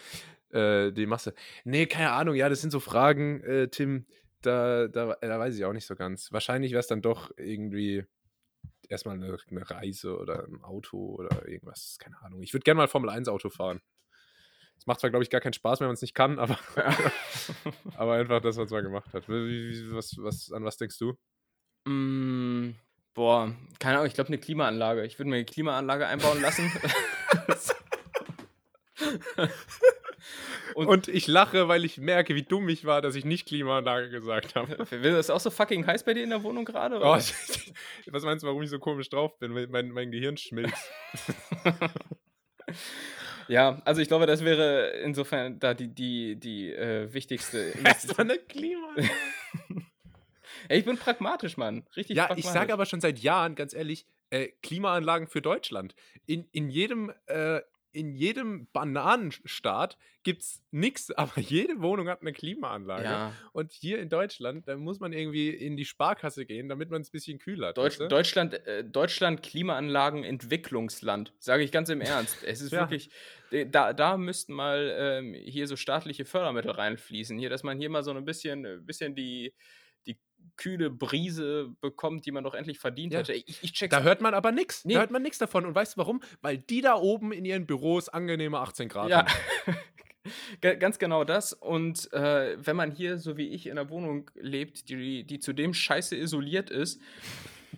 [0.51, 1.35] äh, die Masse.
[1.65, 4.07] Nee, keine Ahnung, ja, das sind so Fragen, äh, Tim,
[4.43, 6.33] da, da, da weiß ich auch nicht so ganz.
[6.33, 8.05] Wahrscheinlich wäre es dann doch irgendwie
[8.89, 12.43] erstmal eine, eine Reise oder ein Auto oder irgendwas, keine Ahnung.
[12.43, 13.81] Ich würde gerne mal Formel 1 Auto fahren.
[14.77, 16.59] Das macht zwar, glaube ich, gar keinen Spaß, wenn man es nicht kann, aber,
[17.97, 19.29] aber einfach, dass man es mal gemacht hat.
[19.29, 21.15] Was, was, an was denkst du?
[21.87, 22.75] Mm,
[23.15, 25.05] boah, keine Ahnung, ich glaube eine Klimaanlage.
[25.05, 26.71] Ich würde mir eine Klimaanlage einbauen lassen.
[30.75, 34.09] Und- Und ich lache, weil ich merke, wie dumm ich war, dass ich nicht Klimaanlage
[34.11, 34.77] gesagt habe.
[35.03, 37.01] Das auch so fucking heiß bei dir in der Wohnung gerade?
[37.01, 37.03] Oh,
[38.07, 39.53] was meinst du, warum ich so komisch drauf bin?
[39.71, 40.91] Mein, mein, Gehirn schmilzt.
[43.49, 48.31] ja, also ich glaube, das wäre insofern da die, die, die äh, wichtigste Investition.
[48.31, 49.11] eine Klimaanlage.
[50.71, 51.85] Ich bin pragmatisch, Mann.
[51.97, 52.53] Richtig Ja, ich pragmatisch.
[52.53, 55.95] sage aber schon seit Jahren, ganz ehrlich, äh, Klimaanlagen für Deutschland.
[56.27, 57.61] In, in jedem, äh,
[57.93, 63.05] in jedem Bananenstaat gibt es nichts, aber jede Wohnung hat eine Klimaanlage.
[63.05, 67.01] Ja, Und hier in Deutschland, da muss man irgendwie in die Sparkasse gehen, damit man
[67.03, 67.79] es ein bisschen kühler hat.
[67.79, 68.09] Deutsch, weißt du?
[68.09, 72.45] Deutschland, äh, Deutschland Klimaanlagen-Entwicklungsland, sage ich ganz im Ernst.
[72.45, 72.83] Es ist Ja.
[72.83, 73.11] wirklich,
[73.73, 77.39] da, da müssten mal ähm, hier so staatliche Fördermittel reinfließen.
[77.39, 79.53] Hier, dass man hier mal so ein bisschen, äh, bisschen die,
[80.07, 80.19] die
[80.57, 83.21] kühle Brise bekommt, die man doch endlich verdient Ja.
[83.21, 83.33] hätte.
[83.33, 83.95] Ich, ich check's.
[83.95, 84.85] Da hört man aber nichts.
[84.85, 84.95] Nee.
[84.95, 85.65] Da hört man nichts davon.
[85.65, 86.21] Und weißt du warum?
[86.43, 89.27] Weil die da oben in ihren Büros angenehme 18 Grad ja.
[89.27, 89.77] haben.
[90.61, 91.55] Ga- Ganz genau das.
[91.55, 95.73] Und äh, wenn man hier, so wie ich, in einer Wohnung lebt, die, die zudem
[95.73, 97.01] scheiße isoliert ist,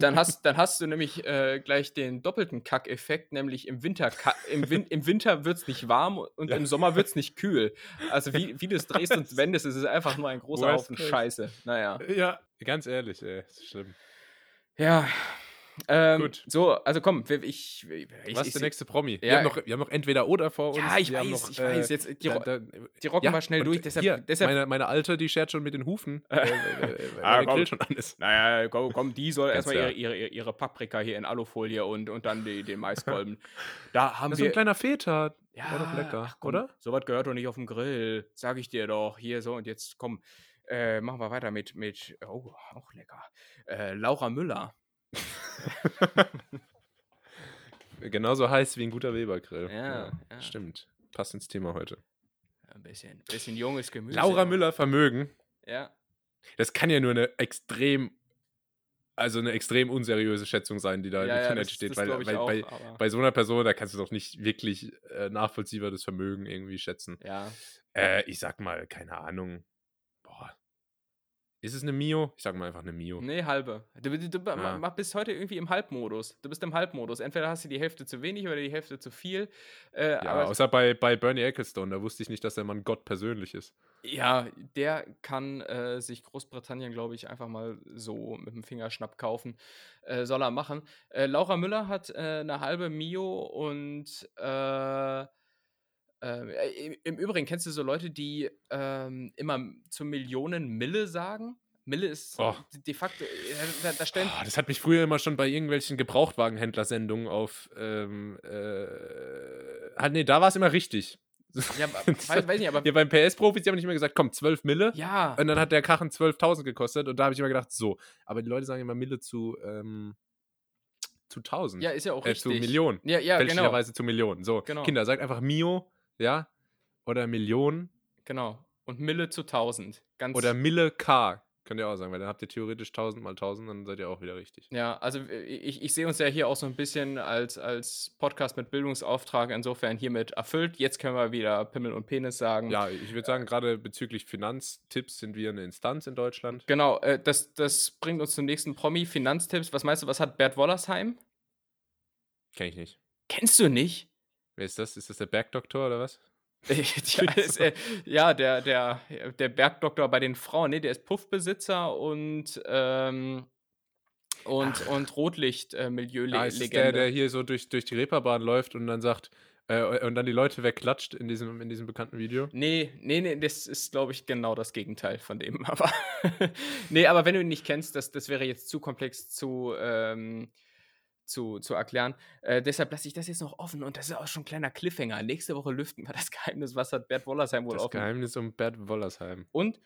[0.03, 4.11] dann, hast, dann hast du nämlich äh, gleich den doppelten Kack-Effekt, nämlich im Winter,
[4.51, 6.57] im, Win im Winter wird es nicht warm und Ja.
[6.57, 7.75] im Sommer wird es nicht kühl.
[8.11, 10.91] Also wie, wie du es drehst und wendest, ist es einfach nur ein großer Worst
[10.91, 10.97] Haufen.
[10.97, 11.51] Scheiße.
[11.65, 11.99] Naja.
[12.09, 13.95] Ja, ganz ehrlich, ey, ist schlimm.
[14.77, 15.07] Ja.
[15.89, 16.45] Ähm, Gut.
[16.47, 17.87] So, also komm, wir- ich.
[17.91, 19.19] ich, Was ist der nächste Promi?
[19.23, 20.79] wir, Ja, haben noch, wir haben noch entweder oder vor uns.
[20.79, 21.89] Ja, ich wir weiß, noch, ich weiß.
[21.89, 22.59] Jetzt, die, da- da-
[23.03, 23.81] die rocken wir schnell und durch.
[23.81, 26.23] Deshalb, hier, deshalb meine, meine Alte, die schert schon mit den Hufen.
[26.31, 27.65] Äh, äh, äh, Ah, komm.
[27.67, 28.19] Schon an ist.
[28.19, 32.27] Naja, komm, komm die soll erstmal ihre, ihre, ihre Paprika hier in Alufolie und, und
[32.27, 33.39] dann die, den Maiskolben.
[33.93, 34.53] Da haben Das ist so ein wir.
[34.53, 35.35] kleiner Feta.
[35.55, 36.69] Ja, War doch lecker, ach komm, oder?
[36.81, 38.27] Sowas gehört doch nicht auf dem Grill.
[38.35, 39.19] Sag ich dir doch.
[39.19, 40.23] Hier, so, und jetzt komm.
[40.69, 42.17] Äh, machen wir weiter mit, mit.
[42.27, 43.23] Oh, auch lecker.
[43.67, 44.75] Äh, Laura Müller.
[48.01, 49.71] Genauso heiß wie ein guter Webergrill.
[49.71, 50.41] Ja, ja.
[50.41, 50.89] Stimmt.
[51.13, 51.99] Passt ins Thema heute.
[52.69, 54.17] Ein bisschen, bisschen junges Gemüse.
[54.17, 55.31] Laura Müller Vermögen.
[55.67, 55.95] Ja.
[56.57, 58.11] Das kann ja nur eine extrem,
[59.15, 61.91] also eine extrem unseriöse Schätzung sein, die da ja, im ja, Internet das, steht.
[61.91, 62.65] das weil weil auch, bei,
[62.99, 67.19] bei so einer Person, da kannst du doch nicht wirklich äh, nachvollziehbares Vermögen irgendwie schätzen.
[67.25, 67.53] ja.
[67.95, 69.65] Äh, ich sag mal, keine Ahnung.
[71.65, 72.33] Ist es eine Mio?
[72.37, 73.21] Ich sag mal einfach eine Mio.
[73.21, 73.85] Nee, halbe.
[74.03, 74.89] Du, du, du Ja.
[74.91, 76.37] bist heute irgendwie im Halbmodus.
[76.43, 77.21] Du bist im Halbmodus.
[77.21, 79.49] Entweder hast du die Hälfte zu wenig oder die Hälfte zu viel.
[79.93, 83.05] Äh, Ja, außer bei, bei Bernie Ecclestone, da wusste ich nicht, dass der Mann Gott
[83.05, 83.77] persönlich ist.
[84.03, 89.57] Ja, der kann äh, sich Großbritannien, glaube ich, einfach mal so mit dem Fingerschnapp kaufen.
[90.03, 90.83] Äh, soll er machen.
[91.11, 94.29] Äh, Laura Müller hat äh, eine halbe Mio und
[96.23, 99.59] äh, äh, im, Übrigen kennst du so Leute, die ähm, immer
[99.91, 101.57] zu Millionen Mille sagen?
[101.85, 102.55] Mille ist Oh.
[102.87, 103.29] de facto, äh,
[103.83, 107.69] da, da stellen, Boah, das hat mich früher immer schon bei irgendwelchen Gebrauchtwagenhändlersendungen auf.
[107.77, 111.19] Ähm, äh, nee, da war es immer richtig.
[111.79, 114.65] ja, weiß, weiß nicht, aber Hier beim PS-Profis, die haben nicht immer gesagt, komm, 12
[114.65, 114.93] Mille.
[114.95, 117.99] ja, Und dann hat der Kachen 12.000 gekostet und da habe ich immer gedacht, so.
[118.25, 120.15] Aber die Leute sagen immer Mille zu, ähm,
[121.29, 121.83] zu 1000.
[121.83, 122.43] ja, ist ja auch äh, richtig.
[122.43, 123.01] zu Millionen.
[123.03, 124.45] Ja, ja, genau, Fälschlicherweise zu Millionen.
[124.45, 124.83] So, Genau.
[124.83, 125.91] Kinder, sagt einfach Mio,
[126.23, 126.49] ja,
[127.07, 127.91] oder Million
[128.25, 128.65] genau.
[128.85, 130.03] Und Mille zu 1000.
[130.19, 131.43] Ganz oder Mille K.
[131.65, 134.09] Könnt ihr auch sagen, weil dann habt ihr theoretisch 1000 mal 1000, dann seid ihr
[134.09, 134.69] auch wieder richtig.
[134.73, 138.17] Ja, also äh, ich, ich sehe uns ja hier auch so ein bisschen als, als
[138.19, 140.79] Podcast mit Bildungsauftrag, insofern hiermit erfüllt.
[140.79, 142.71] Jetzt können wir wieder Pimmel und Penis sagen.
[142.71, 146.67] Ja, ich würde sagen, gerade bezüglich Finanztipps sind wir eine Instanz in Deutschland.
[146.67, 149.73] Genau, äh, das, das bringt uns zum nächsten Promi, Finanztipps.
[149.73, 151.17] Was meinst du, was hat Bert Wollersheim?
[152.57, 152.99] Kenn ich nicht.
[153.29, 154.12] Kennst du nicht?
[154.57, 154.97] Wer ist das?
[154.97, 156.21] Ist das der Bergdoktor oder was?
[156.69, 157.73] ja, ist, äh,
[158.05, 159.01] ja, der, der,
[159.39, 163.47] der Bergdoktor bei den Frauen, nee, der ist Puffbesitzer und, ähm,
[164.45, 166.47] und, und Ah, Rotlicht-Milieu-Legende.
[166.49, 169.31] ist es der, der hier so durch, durch die Reeperbahn läuft und dann sagt,
[169.69, 172.49] äh, und dann die Leute wegklatscht in diesem, in diesem bekannten Video?
[172.53, 175.65] Nee, nee, nee, das ist, glaube ich, genau das Gegenteil von dem.
[175.67, 175.91] Aber
[176.91, 180.51] nee, aber wenn du ihn nicht kennst, das, das wäre jetzt zu komplex zu, ähm,
[181.25, 182.15] zu, zu erklären.
[182.43, 184.71] Äh, deshalb lasse ich das jetzt noch offen und das ist auch schon ein kleiner
[184.71, 185.23] Cliffhanger.
[185.23, 187.93] Nächste Woche lüften wir das Geheimnis, was hat Bert Wollersheim wohl Das offen.
[187.99, 189.47] Geheimnis um Bert Wollersheim.
[189.53, 189.81] Und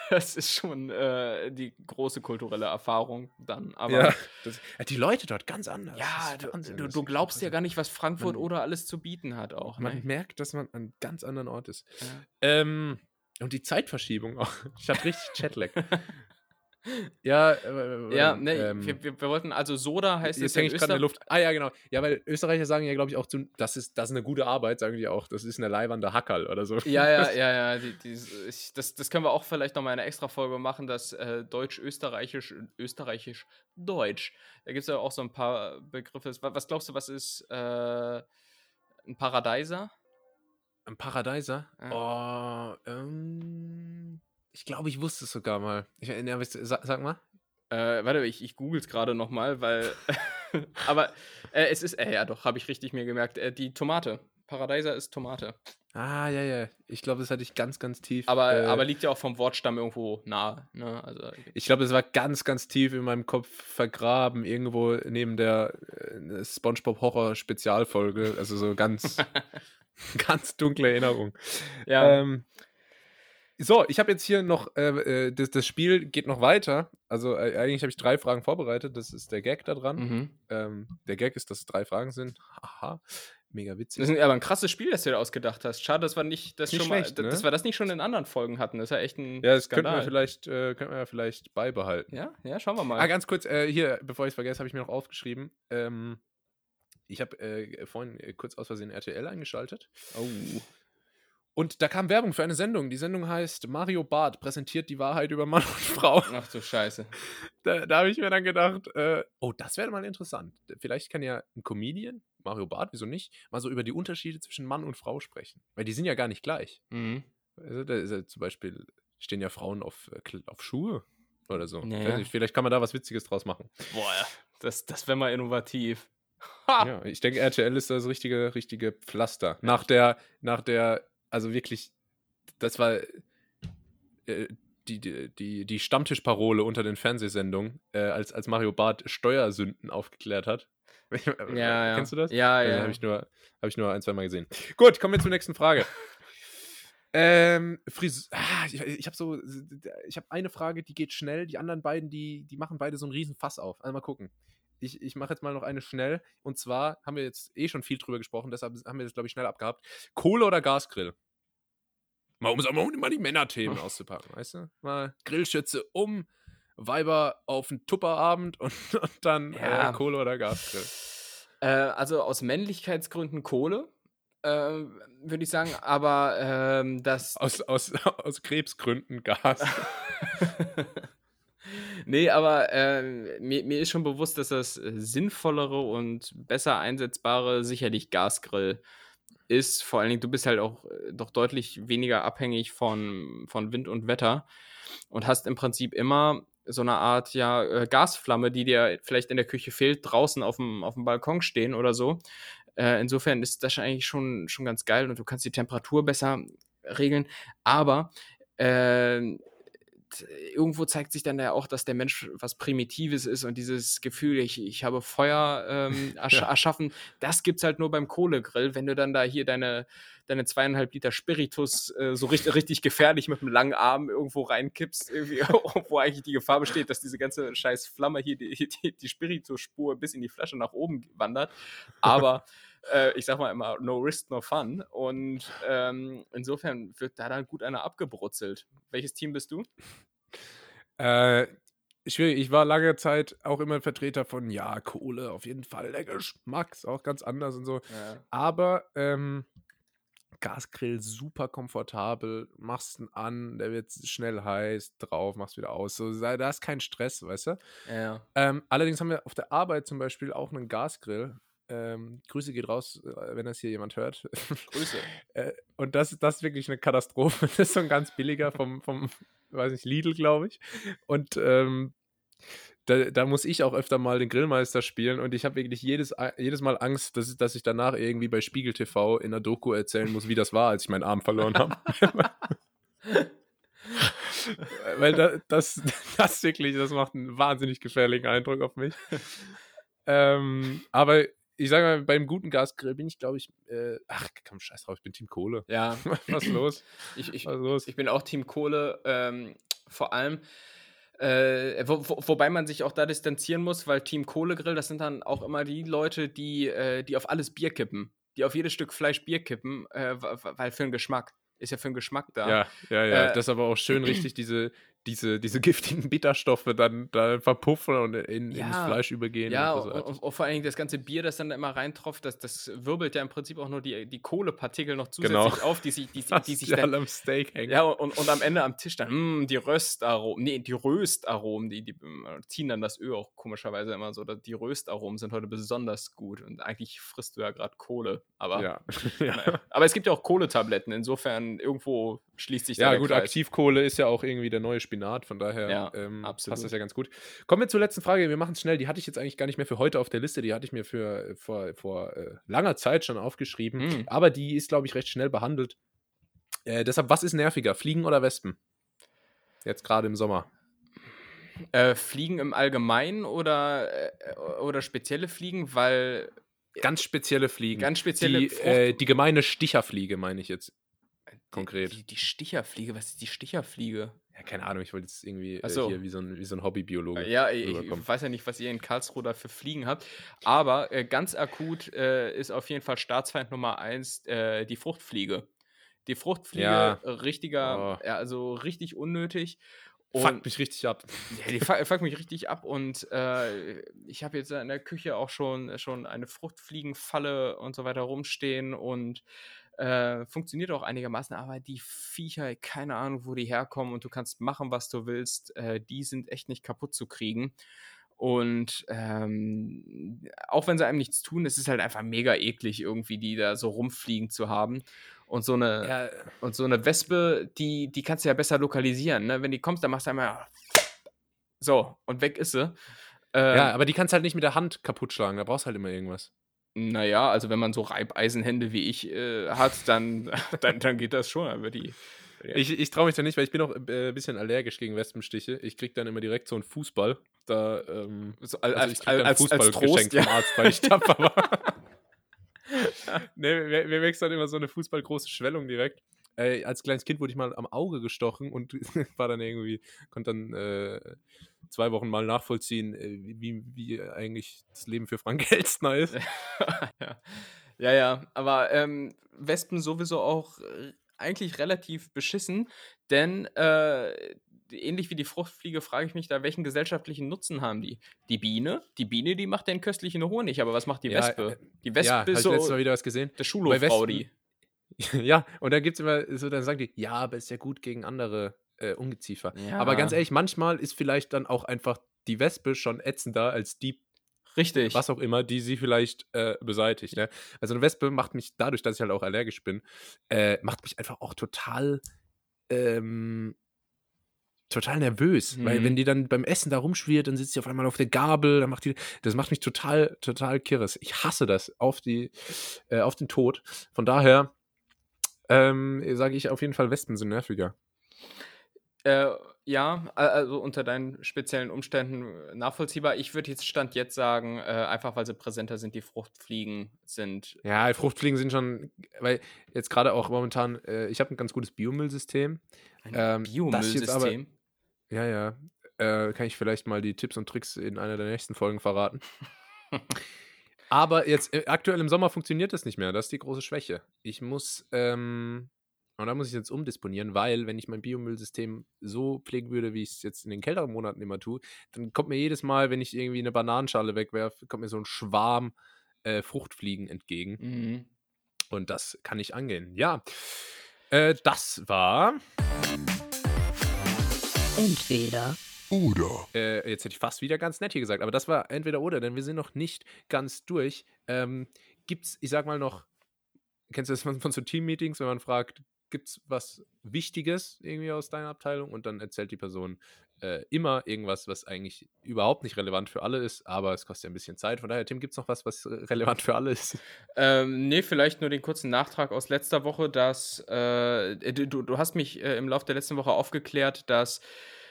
[0.09, 3.73] Das ist schon äh, die große kulturelle Erfahrung dann.
[3.75, 5.97] Aber ja, ja, das, ja, die Leute dort ganz anders.
[6.39, 9.35] Du, Wahnsinn, du, du glaubst ja gar nicht, was Frankfurt Man- oder alles zu bieten
[9.37, 9.79] hat auch.
[9.79, 10.01] Man Ne?
[10.03, 11.85] merkt, dass man an einem ganz anderen Ort ist.
[12.01, 12.07] Ja.
[12.41, 12.99] Ähm,
[13.41, 14.51] und die Zeitverschiebung auch.
[14.79, 15.71] Ich hatte richtig Chatlag.
[17.23, 20.67] ja, äh, Ja, ne, ähm, wir, wir, wir wollten, also Soda heißt Jetzt es hänge
[20.67, 20.99] ich gerade in der.
[20.99, 21.19] Luft.
[21.27, 21.71] Ah ja, genau.
[21.91, 24.45] Ja, weil Österreicher sagen ja, glaube ich, auch, zu, das, ist, das ist eine gute
[24.45, 25.27] Arbeit, sagen die auch.
[25.27, 26.77] Das ist eine leibernde Hackerl oder so.
[26.79, 27.77] Ja, ja, ja, ja.
[27.79, 28.17] Die, die,
[28.47, 31.43] ich, das, das können wir auch vielleicht nochmal in einer extra Folge machen, das äh,
[31.43, 34.33] Deutsch-Österreichisch, Österreichisch-Deutsch.
[34.65, 36.29] Da gibt es ja auch so ein paar Begriffe.
[36.29, 38.21] Was, was glaubst du, was ist äh,
[39.07, 39.91] ein Paradeiser?
[40.85, 41.67] Ein Paradeiser?
[41.91, 44.21] Oh, ähm,
[44.55, 45.85] ich glaube, ich wusste es sogar mal.
[45.99, 47.19] Ich, ja, sag, sag mal.
[47.69, 49.91] Äh, warte, ich, ich google es gerade nochmal, weil.
[50.87, 51.09] aber
[51.51, 53.37] äh, es ist, äh, ja doch, habe ich richtig mir gemerkt.
[53.37, 54.21] Äh, die Tomate.
[54.47, 55.55] Paradeiser ist Tomate.
[55.93, 56.69] Ah, ja, ja.
[56.87, 58.29] Ich glaube, das hatte ich ganz, ganz tief.
[58.29, 60.65] Aber, äh, aber liegt ja auch vom Wortstamm irgendwo nahe.
[60.71, 61.03] Ne?
[61.03, 65.73] Also, ich glaube, das war ganz, ganz tief in meinem Kopf vergraben, irgendwo neben der
[65.97, 68.35] äh, SpongeBob-Horror-Spezialfolge.
[68.37, 69.17] Also so ganz,
[70.27, 71.33] ganz dunkle Erinnerung.
[71.87, 72.21] ja.
[72.21, 72.45] Ähm,
[73.57, 76.91] so, ich habe jetzt hier noch, äh, äh, das, das Spiel geht noch weiter.
[77.07, 78.97] Also äh, eigentlich habe ich drei Fragen vorbereitet.
[78.97, 79.95] Das ist der Gag da dran.
[79.97, 80.29] mhm.
[80.49, 82.37] Ähm, der Gag ist, dass es drei Fragen sind.
[82.61, 82.99] Haha,
[83.49, 84.01] mega witzig.
[84.01, 85.81] Das ist aber ein krasses Spiel, das du dir ausgedacht hast.
[85.83, 87.29] Schade, dass wir nicht das Nicht schon mal, schlecht, ne?
[87.29, 88.77] dass wir das nicht schon in anderen Folgen hatten.
[88.79, 90.03] Das ist ja echt ein ja, das könnten wir, Skandal.
[90.03, 92.15] vielleicht, äh, könnten wir ja vielleicht beibehalten.
[92.15, 92.99] Ja, ja, schauen wir mal.
[92.99, 95.51] Ah, ganz kurz, äh, hier, bevor ich es vergesse, habe ich mir noch aufgeschrieben.
[95.69, 96.19] Ähm,
[97.07, 99.89] ich habe äh, vorhin kurz aus Versehen RTL eingeschaltet.
[100.17, 100.27] oh.
[101.55, 102.89] Und da kam Werbung für eine Sendung.
[102.89, 106.17] Die Sendung heißt Mario Barth präsentiert die Wahrheit über Mann und Frau.
[106.19, 107.07] Ach du Scheiße.
[107.63, 110.53] Da, da habe ich mir dann gedacht, äh, oh, das wäre mal interessant.
[110.79, 114.65] Vielleicht kann ja ein Comedian, Mario Barth, wieso nicht, mal so über die Unterschiede zwischen
[114.65, 115.61] Mann und Frau sprechen.
[115.75, 116.81] Weil die sind ja gar nicht gleich.
[116.89, 117.23] Mhm.
[117.55, 118.85] Also, da ist ja zum Beispiel,
[119.17, 121.05] stehen ja Frauen auf, äh, auf Schuhe
[121.47, 121.79] oder so.
[121.83, 122.17] Ja, Weiß ja.
[122.17, 123.69] nicht, Vielleicht kann man da was Witziges draus machen.
[123.93, 124.11] Boah,
[124.59, 126.09] das, das wäre mal innovativ.
[126.67, 126.85] Ha!
[126.85, 129.57] Ja, ich denke, RTL ist das richtige, richtige Pflaster.
[129.61, 131.91] Nach der, nach der, also wirklich,
[132.59, 132.99] das war
[134.27, 134.47] äh,
[134.87, 140.47] die, die, die, die Stammtischparole unter den Fernsehsendungen, äh, als, als Mario Barth Steuersünden aufgeklärt
[140.47, 140.67] hat.
[141.53, 141.95] Ja, ja.
[141.95, 142.31] Kennst du das?
[142.31, 142.79] Ja, Also, ja.
[142.81, 143.27] Habe ich, nur-
[143.61, 144.47] hab ich nur ein, zwei Mal gesehen.
[144.75, 145.85] Gut, kommen wir zur nächsten Frage.
[147.13, 149.39] ähm, Fris ah, ich ich habe so,
[150.07, 151.45] ich habe eine Frage, die geht schnell.
[151.45, 153.79] Die anderen beiden, die, die machen beide so einen riesen Fass auf.
[153.81, 154.31] Also mal gucken.
[154.79, 156.21] Ich, ich mache jetzt mal noch eine schnell.
[156.41, 159.27] Und zwar haben wir jetzt eh schon viel drüber gesprochen, deshalb haben wir das, glaube
[159.27, 159.85] ich, schnell abgehabt.
[160.13, 161.13] Kohle oder Gasgrill?
[162.39, 164.69] Mal um, mal, die Männerthemen auszupacken, weißt du?
[164.81, 166.27] Mal Grillschütze um,
[166.77, 169.89] Weiber auf einen Tupperabend und, und dann Ja.
[169.89, 170.83] äh, Kohle oder Gasgrill.
[171.61, 173.87] Äh, also aus Männlichkeitsgründen Kohle,
[174.41, 177.37] äh, würde ich sagen, aber ähm, das.
[177.37, 179.63] Aus, aus, aus Krebsgründen Gas.
[182.05, 187.63] Nee, aber äh, mir, mir ist schon bewusst, dass das äh, sinnvollere und besser einsetzbare
[187.63, 188.81] sicherlich Gasgrill
[189.47, 189.83] ist.
[189.83, 193.87] Vor allen Dingen, du bist halt auch äh, doch deutlich weniger abhängig von, von Wind
[193.87, 194.47] und Wetter
[195.09, 199.37] und hast im Prinzip immer so eine Art ja, äh, Gasflamme, die dir vielleicht in
[199.37, 202.19] der Küche fehlt, draußen auf dem, auf dem Balkon stehen oder so.
[202.75, 206.39] Äh, insofern ist das eigentlich schon, schon ganz geil und du kannst die Temperatur besser
[206.83, 207.27] regeln.
[207.63, 208.11] Aber
[208.57, 209.37] äh,
[210.53, 214.39] irgendwo zeigt sich dann ja auch, dass der Mensch was Primitives ist und dieses Gefühl,
[214.39, 216.47] ich, ich habe Feuer ähm, ersch Ja.
[216.49, 219.85] erschaffen, das gibt's halt nur beim Kohlegrill, wenn du dann da hier deine,
[220.27, 225.09] deine zweieinhalb Liter Spiritus äh, so richtig, richtig gefährlich mit einem langen Arm irgendwo reinkippst,
[225.11, 225.39] irgendwie,
[225.89, 229.95] wo eigentlich die Gefahr besteht, dass diese ganze scheiß Flamme hier die, die, die Spiritusspur
[229.97, 231.51] bis in die Flasche nach oben wandert.
[232.01, 232.45] Aber
[232.93, 234.83] äh, ich sag mal immer, no risk, no fun.
[234.89, 238.67] Und ähm, insofern wird da dann gut einer abgebrutzelt.
[238.91, 239.63] Welches Team bist du?
[240.97, 241.47] Äh,
[242.07, 242.39] schwierig.
[242.39, 245.91] Ich war lange Zeit auch immer ein Vertreter von, ja, Kohle, auf jeden Fall.
[245.91, 247.81] Der Geschmack ist auch ganz anders und so.
[248.29, 249.45] Aber ähm,
[250.39, 255.95] Gasgrill super komfortabel, machst ihn an, der wird schnell heiß, drauf, machst wieder aus.
[255.95, 257.57] So, da da ist kein Stress, weißt du?
[257.89, 258.27] Ja.
[258.35, 261.35] Ähm, allerdings haben wir auf der Arbeit zum Beispiel auch einen Gasgrill.
[261.67, 264.29] Ähm, Grüße geht raus, äh, wenn das hier jemand hört.
[264.71, 264.97] Grüße.
[265.33, 267.47] Äh, und das, das ist wirklich eine Katastrophe.
[267.57, 269.09] Das ist so ein ganz billiger vom, vom
[269.49, 270.59] weiß nicht, Lidl, glaube ich.
[271.07, 271.93] Und ähm,
[272.85, 276.13] da, da muss ich auch öfter mal den Grillmeister spielen und ich habe wirklich jedes,
[276.37, 280.11] jedes Mal Angst, dass, dass ich danach irgendwie bei Spiegel TV in einer Doku erzählen
[280.11, 281.75] muss, wie das war, als ich meinen Arm verloren habe.
[284.97, 285.81] Weil da, das,
[286.17, 288.93] das wirklich, das macht einen wahnsinnig gefährlichen Eindruck auf mich.
[290.05, 291.25] ähm, aber
[291.57, 294.97] ich sage mal, beim guten Gasgrill bin ich, glaube ich, äh, ach komm, scheiß drauf,
[294.97, 295.63] ich bin Team Kohle.
[295.67, 295.97] Ja,
[296.27, 296.83] Was ist los?
[297.15, 297.87] ich, ich, Was los?
[297.87, 299.55] ich bin auch Team Kohle, ähm,
[299.87, 300.39] vor allem.
[301.17, 304.99] Äh, wo, wo, wobei man sich auch da distanzieren muss, weil Team Kohlegrill, das sind
[304.99, 308.11] dann auch immer die Leute, die, äh, die auf alles Bier kippen.
[308.35, 311.33] Die auf jedes Stück Fleisch Bier kippen, äh, weil für den Geschmack.
[311.57, 312.49] Ist ja für den Geschmack da.
[312.49, 313.23] Ja, ja, ja.
[313.25, 314.73] Äh, das ist aber auch schön richtig diese,
[315.07, 318.85] diese, diese giftigen Bitterstoffe dann da verpuffen und in, ins Ja.
[318.85, 319.51] Fleisch übergehen.
[319.51, 322.25] Ja, und und, und, und vor allen Dingen das ganze Bier, das dann immer reintropft,
[322.25, 325.65] das, das wirbelt ja im Prinzip auch nur die, die Kohlepartikel noch zusätzlich Genau.
[325.65, 327.71] auf, die sich, die, die, die sich dann am Steak hängen.
[327.71, 331.83] Ja, und, und am Ende am Tisch dann, mm, die Röstaromen, nee, die Röstaromen, die,
[331.83, 334.23] die äh, ziehen dann das Öl auch komischerweise immer so.
[334.23, 338.23] Die Röstaromen sind heute besonders gut und eigentlich frisst du ja gerade Kohle.
[338.37, 338.81] Aber, ja.
[339.19, 339.59] naja.
[339.69, 343.23] aber es gibt ja auch Kohletabletten, insofern irgendwo schließt sich da Ja, gut, Kreis.
[343.23, 346.53] Aktivkohle ist ja auch irgendwie der neue Spinat, von daher Ja, ähm, absolut.
[346.53, 347.09] passt das ja ganz gut.
[347.47, 348.29] Kommen wir zur letzten Frage.
[348.29, 348.77] Wir machen es schnell.
[348.77, 350.41] Die hatte ich jetzt eigentlich gar nicht mehr für heute auf der Liste.
[350.41, 353.81] Die hatte ich mir für äh, vor, vor äh, langer Zeit schon aufgeschrieben.
[353.81, 354.03] Hm.
[354.07, 355.77] Aber die ist, glaube ich, recht schnell behandelt.
[356.65, 357.75] Äh, deshalb, was ist nerviger?
[357.75, 358.57] Fliegen oder Wespen?
[359.63, 360.51] Jetzt gerade im Sommer.
[361.71, 366.29] Äh, Fliegen im Allgemeinen oder, äh, oder spezielle Fliegen, weil
[366.81, 367.79] Ganz spezielle Fliegen.
[367.81, 370.73] ganz spezielle die, äh, die gemeine Sticherfliege, meine ich jetzt.
[371.55, 371.91] Konkret.
[371.93, 374.11] Die, die Sticherfliege, was ist die Sticherfliege?
[374.35, 375.87] Ja, keine Ahnung, ich wollte jetzt irgendwie äh, so.
[375.87, 377.27] hier wie so ein, wie so ein Hobbybiologe.
[377.27, 380.05] Ja, ich, ich weiß ja nicht, was ihr in Karlsruhe da für Fliegen habt.
[380.43, 385.47] Aber äh, ganz akut äh, ist auf jeden Fall Staatsfeind Nummer eins äh, die Fruchtfliege.
[386.07, 386.99] Die Fruchtfliege, Ja.
[387.01, 388.05] äh, richtiger, Oh.
[388.05, 389.57] ja, also richtig unnötig.
[390.13, 391.03] Fuckt mich richtig ab.
[391.45, 395.17] Ja, die fuck, fuck mich richtig ab und äh, ich habe jetzt in der Küche
[395.17, 399.23] auch schon, schon eine Fruchtfliegenfalle und so weiter rumstehen und
[399.77, 404.39] Äh, funktioniert auch einigermaßen, aber die Viecher, keine Ahnung, wo die herkommen und du kannst
[404.41, 407.53] machen, was du willst, äh, die sind echt nicht kaputt zu kriegen.
[408.17, 413.17] Und ähm, auch wenn sie einem nichts tun, es ist halt einfach mega eklig, irgendwie
[413.17, 414.83] die da so rumfliegen zu haben.
[415.25, 416.09] Und so eine, Ja,
[416.39, 419.25] und so eine Wespe, die, die kannst du ja besser lokalisieren.
[419.25, 419.41] Ne?
[419.41, 420.47] Wenn die kommst, dann machst du einmal
[421.59, 422.73] so und weg ist sie.
[423.33, 425.75] Ähm, ja, aber die kannst halt nicht mit der Hand kaputt schlagen, da brauchst halt
[425.75, 426.31] immer irgendwas.
[426.75, 431.29] Naja, also wenn man so Reibeisenhände wie ich äh, hat, dann, dann, dann geht das
[431.29, 431.47] schon.
[431.47, 431.93] Aber die,
[432.43, 432.55] Ja.
[432.55, 434.95] Ich, ich traue mich da nicht, weil ich bin auch ein äh, bisschen allergisch gegen
[434.95, 435.57] Wespenstiche.
[435.63, 437.17] Ich krieg dann immer direkt so einen Fußball.
[437.45, 440.27] Da, ähm, so, also als, ich krieg dann als, als, als Trost, vom ja.
[440.27, 441.75] Arzt, weil ich tapfer war.
[443.35, 446.01] nee, mir, mir wächst dann immer so eine fußballgroße Schwellung direkt.
[446.37, 448.73] Äh, als kleines Kind wurde ich mal am Auge gestochen und
[449.17, 451.15] war dann irgendwie, konnte dann äh,
[451.69, 456.15] zwei Wochen mal nachvollziehen, äh, wie, wie eigentlich das Leben für Frank Elstner ist.
[456.99, 457.21] ja.
[457.77, 462.69] ja, ja, aber ähm, Wespen sowieso auch äh, eigentlich relativ beschissen,
[463.09, 464.35] denn äh,
[464.71, 467.99] ähnlich wie die Fruchtfliege frage ich mich da, welchen gesellschaftlichen Nutzen haben die?
[468.29, 468.83] Die Biene?
[468.97, 471.57] Die Biene, die macht den köstlichen Honig, aber was macht die Ja, Wespe?
[471.61, 473.31] äh, Die Wespe ja, ist so letztes Mal wieder was gesehen.
[473.37, 474.29] der Schulhofrau, die.
[475.13, 477.81] Ja, und da gibt es immer so, dann sagen die, ja, aber ist ja gut
[477.81, 479.53] gegen andere äh, Ungeziefer.
[479.57, 479.79] Ja.
[479.79, 484.01] Aber ganz ehrlich, manchmal ist vielleicht dann auch einfach die Wespe schon ätzender als die,
[484.57, 484.93] Richtig.
[484.93, 487.17] was auch immer, die sie vielleicht äh, beseitigt.
[487.17, 487.29] Ne?
[487.59, 489.81] Also eine Wespe macht mich, dadurch, dass ich halt auch allergisch bin,
[490.29, 491.99] äh, macht mich einfach auch total,
[492.69, 493.55] ähm,
[494.69, 495.63] total nervös.
[495.63, 495.83] Weil Mhm.
[495.83, 498.61] wenn die dann beim Essen da rumschwirrt, dann sitzt sie auf einmal auf der Gabel,
[498.61, 500.97] dann macht die, das macht mich total, total kirres.
[501.01, 502.31] Ich hasse das auf die,
[502.87, 503.61] äh, auf den Tod.
[503.93, 504.53] Von daher
[505.49, 507.75] ähm, sage ich auf jeden Fall, Wespen sind nerviger.
[509.03, 509.31] Äh,
[509.65, 513.15] ja, also unter deinen speziellen Umständen äh, nachvollziehbar.
[513.15, 517.57] Ich würde jetzt Stand jetzt sagen, äh, einfach weil sie präsenter sind, die Fruchtfliegen sind.
[517.63, 519.41] Ja, Fruchtfliegen sind schon, weil
[519.73, 522.59] jetzt gerade auch momentan, äh, ich habe ein ganz gutes Biomüllsystem.
[523.03, 524.47] Ein Ähm, Biomüllsystem.
[525.09, 525.57] Ja, ja.
[525.97, 529.19] Äh, kann ich vielleicht mal die Tipps und Tricks in einer der nächsten Folgen verraten.
[530.89, 533.11] Aber jetzt äh, aktuell im Sommer funktioniert das nicht mehr.
[533.11, 534.01] Das ist die große Schwäche.
[534.21, 535.69] Ich muss, ähm,
[536.17, 540.03] und da muss ich jetzt umdisponieren, weil wenn ich mein Biomüllsystem so pflegen würde, wie
[540.03, 541.59] ich es jetzt in den kälteren Monaten immer tue,
[541.91, 545.05] dann kommt mir jedes Mal, wenn ich irgendwie eine Bananenschale wegwerfe, kommt mir so ein
[545.05, 545.73] Schwarm
[546.23, 547.57] äh, Fruchtfliegen entgegen.
[547.59, 548.05] Mhm.
[548.69, 549.95] Und das kann ich angehen.
[549.95, 550.23] Ja.
[551.09, 552.35] Äh, das war.
[554.77, 555.55] Entweder
[555.95, 556.47] Oder.
[556.53, 559.19] Äh, jetzt hätte ich fast wieder ganz nett hier gesagt, aber das war entweder oder,
[559.19, 561.05] denn wir sind noch nicht ganz durch.
[561.27, 561.67] Ähm,
[562.07, 563.05] gibt's, ich sag mal noch,
[563.93, 568.29] kennst du das von, von so Team-Meetings, wenn man fragt, gibt's was Wichtiges irgendwie aus
[568.29, 568.91] deiner Abteilung?
[568.91, 569.97] Und dann erzählt die Person
[570.41, 574.29] äh, immer irgendwas, was eigentlich überhaupt nicht relevant für alle ist, aber es kostet ja
[574.29, 574.81] ein bisschen Zeit.
[574.81, 576.97] Von daher, Tim, gibt's noch was, was relevant für alle ist?
[577.37, 582.15] Ähm, nee, vielleicht nur den kurzen Nachtrag aus letzter Woche, dass äh, du, du hast
[582.15, 584.41] mich äh, im Laufe der letzten Woche aufgeklärt, dass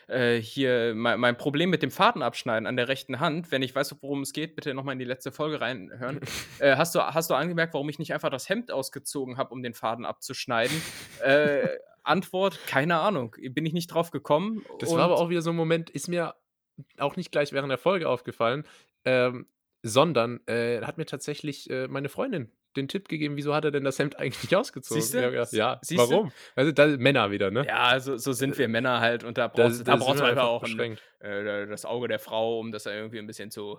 [0.08, 3.96] äh, hier mein, mein Problem mit dem Fadenabschneiden an der rechten Hand, wenn ich weiß,
[4.00, 6.20] worum es geht, bitte nochmal in die letzte Folge reinhören.
[6.58, 9.62] äh, hast, du, hast du angemerkt, warum ich nicht einfach das Hemd ausgezogen habe, um
[9.62, 10.80] den Faden abzuschneiden?
[11.22, 11.68] äh,
[12.02, 13.34] Antwort, keine Ahnung.
[13.50, 14.64] Bin ich nicht drauf gekommen.
[14.78, 16.34] Das war aber auch wieder so ein Moment, ist mir
[16.98, 18.64] auch nicht gleich während der Folge aufgefallen,
[19.04, 19.46] ähm,
[19.84, 23.84] sondern äh, hat mir tatsächlich äh, meine Freundin den Tipp gegeben, wieso hat er denn
[23.84, 25.02] das Hemd eigentlich ausgezogen?
[25.02, 26.10] Ich hab gedacht, ja, Siehste?
[26.10, 26.32] warum?
[26.56, 27.64] Also da, Männer wieder, ne?
[27.68, 30.24] Ja, so, so sind wir Männer halt und da Da- brauchst, da da du wir
[30.24, 33.78] einfach auch ein, äh, das Auge der Frau, um das irgendwie ein bisschen zu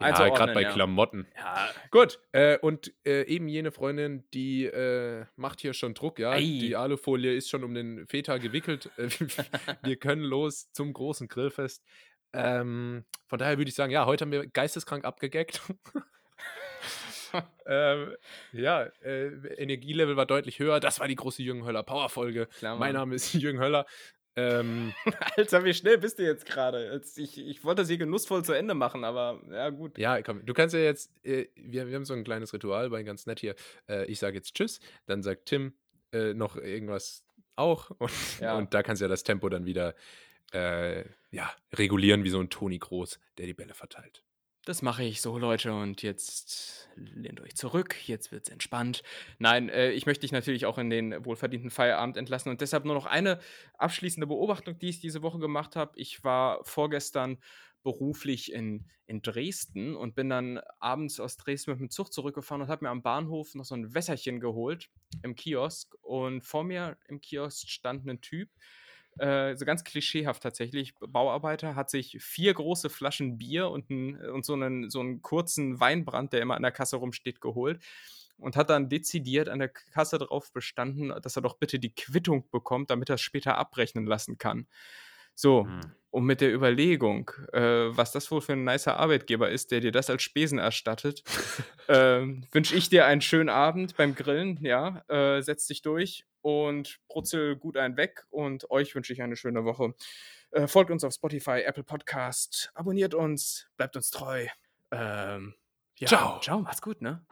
[0.00, 0.72] Ja, gerade bei ja.
[0.72, 1.26] Klamotten.
[1.36, 6.30] Ja, Gut, äh, und äh, eben jene Freundin, die äh, macht hier schon Druck, ja.
[6.30, 6.40] Ei.
[6.40, 8.90] Die Alufolie ist schon um den Feta gewickelt.
[8.96, 9.08] Äh,
[9.82, 11.84] wir können los zum großen Grillfest.
[12.34, 15.62] Ähm, von daher würde ich sagen, ja, heute haben wir geisteskrank abgegackt.
[17.66, 18.16] ähm,
[18.52, 20.80] ja, äh, Energielevel war deutlich höher.
[20.80, 22.48] Das war die große Jürgen Höller Power-Folge.
[22.60, 22.94] Mein.
[22.94, 23.86] Name ist Jürgen Höller.
[24.36, 24.92] Ähm,
[25.36, 27.00] Alter, wie schnell bist du jetzt gerade?
[27.16, 29.96] Ich, ich wollte sie genussvoll zu Ende machen, aber ja, gut.
[29.96, 33.04] Ja, komm, du kannst ja jetzt, äh, wir, wir haben so ein kleines Ritual bei
[33.04, 33.54] ganz nett hier.
[33.88, 35.74] Äh, ich sage jetzt Tschüss, dann sagt Tim
[36.12, 37.24] äh, noch irgendwas
[37.54, 38.10] auch und,
[38.40, 38.56] Ja.
[38.56, 39.94] und da kannst du ja das Tempo dann wieder
[40.54, 44.22] äh, ja, regulieren wie so ein Toni Groß, der die Bälle verteilt.
[44.64, 49.02] Das mache ich so, Leute, und jetzt lehnt euch zurück, jetzt wird's entspannt.
[49.38, 52.94] Nein, äh, ich möchte dich natürlich auch in den wohlverdienten Feierabend entlassen und deshalb nur
[52.94, 53.40] noch eine
[53.76, 55.92] abschließende Beobachtung, die ich diese Woche gemacht habe.
[55.96, 57.36] Ich war vorgestern
[57.82, 62.68] beruflich in, in Dresden und bin dann abends aus Dresden mit dem Zug zurückgefahren und
[62.68, 64.88] habe mir am Bahnhof noch so ein Wässerchen geholt
[65.22, 68.48] im Kiosk und vor mir im Kiosk stand ein Typ,
[69.18, 74.44] äh, so ganz klischeehaft tatsächlich, Bauarbeiter, hat sich vier große Flaschen Bier und, ein, und
[74.44, 77.80] so, einen, so einen kurzen Weinbrand, der immer an der Kasse rumsteht, geholt.
[78.36, 82.50] und hat dann dezidiert an der Kasse darauf bestanden, dass er doch bitte die Quittung
[82.50, 84.66] bekommt, damit er es später abrechnen lassen kann.
[85.34, 85.80] So, Hm.
[86.10, 87.60] und mit der Überlegung, äh,
[87.96, 91.22] was das wohl für ein nicer Arbeitgeber ist, der dir das als Spesen erstattet,
[91.88, 94.58] ähm, wünsche ich dir einen schönen Abend beim Grillen.
[94.62, 98.26] Ja, äh, setz dich durch und brutzel gut einen weg.
[98.28, 99.94] Und euch wünsche ich eine schöne Woche.
[100.50, 104.46] Äh, folgt uns auf Spotify, Apple Podcast, abonniert uns, bleibt uns treu.
[104.90, 105.54] Ähm,
[105.96, 106.40] ja, Ciao.
[106.40, 107.24] Ciao, macht's gut, ne?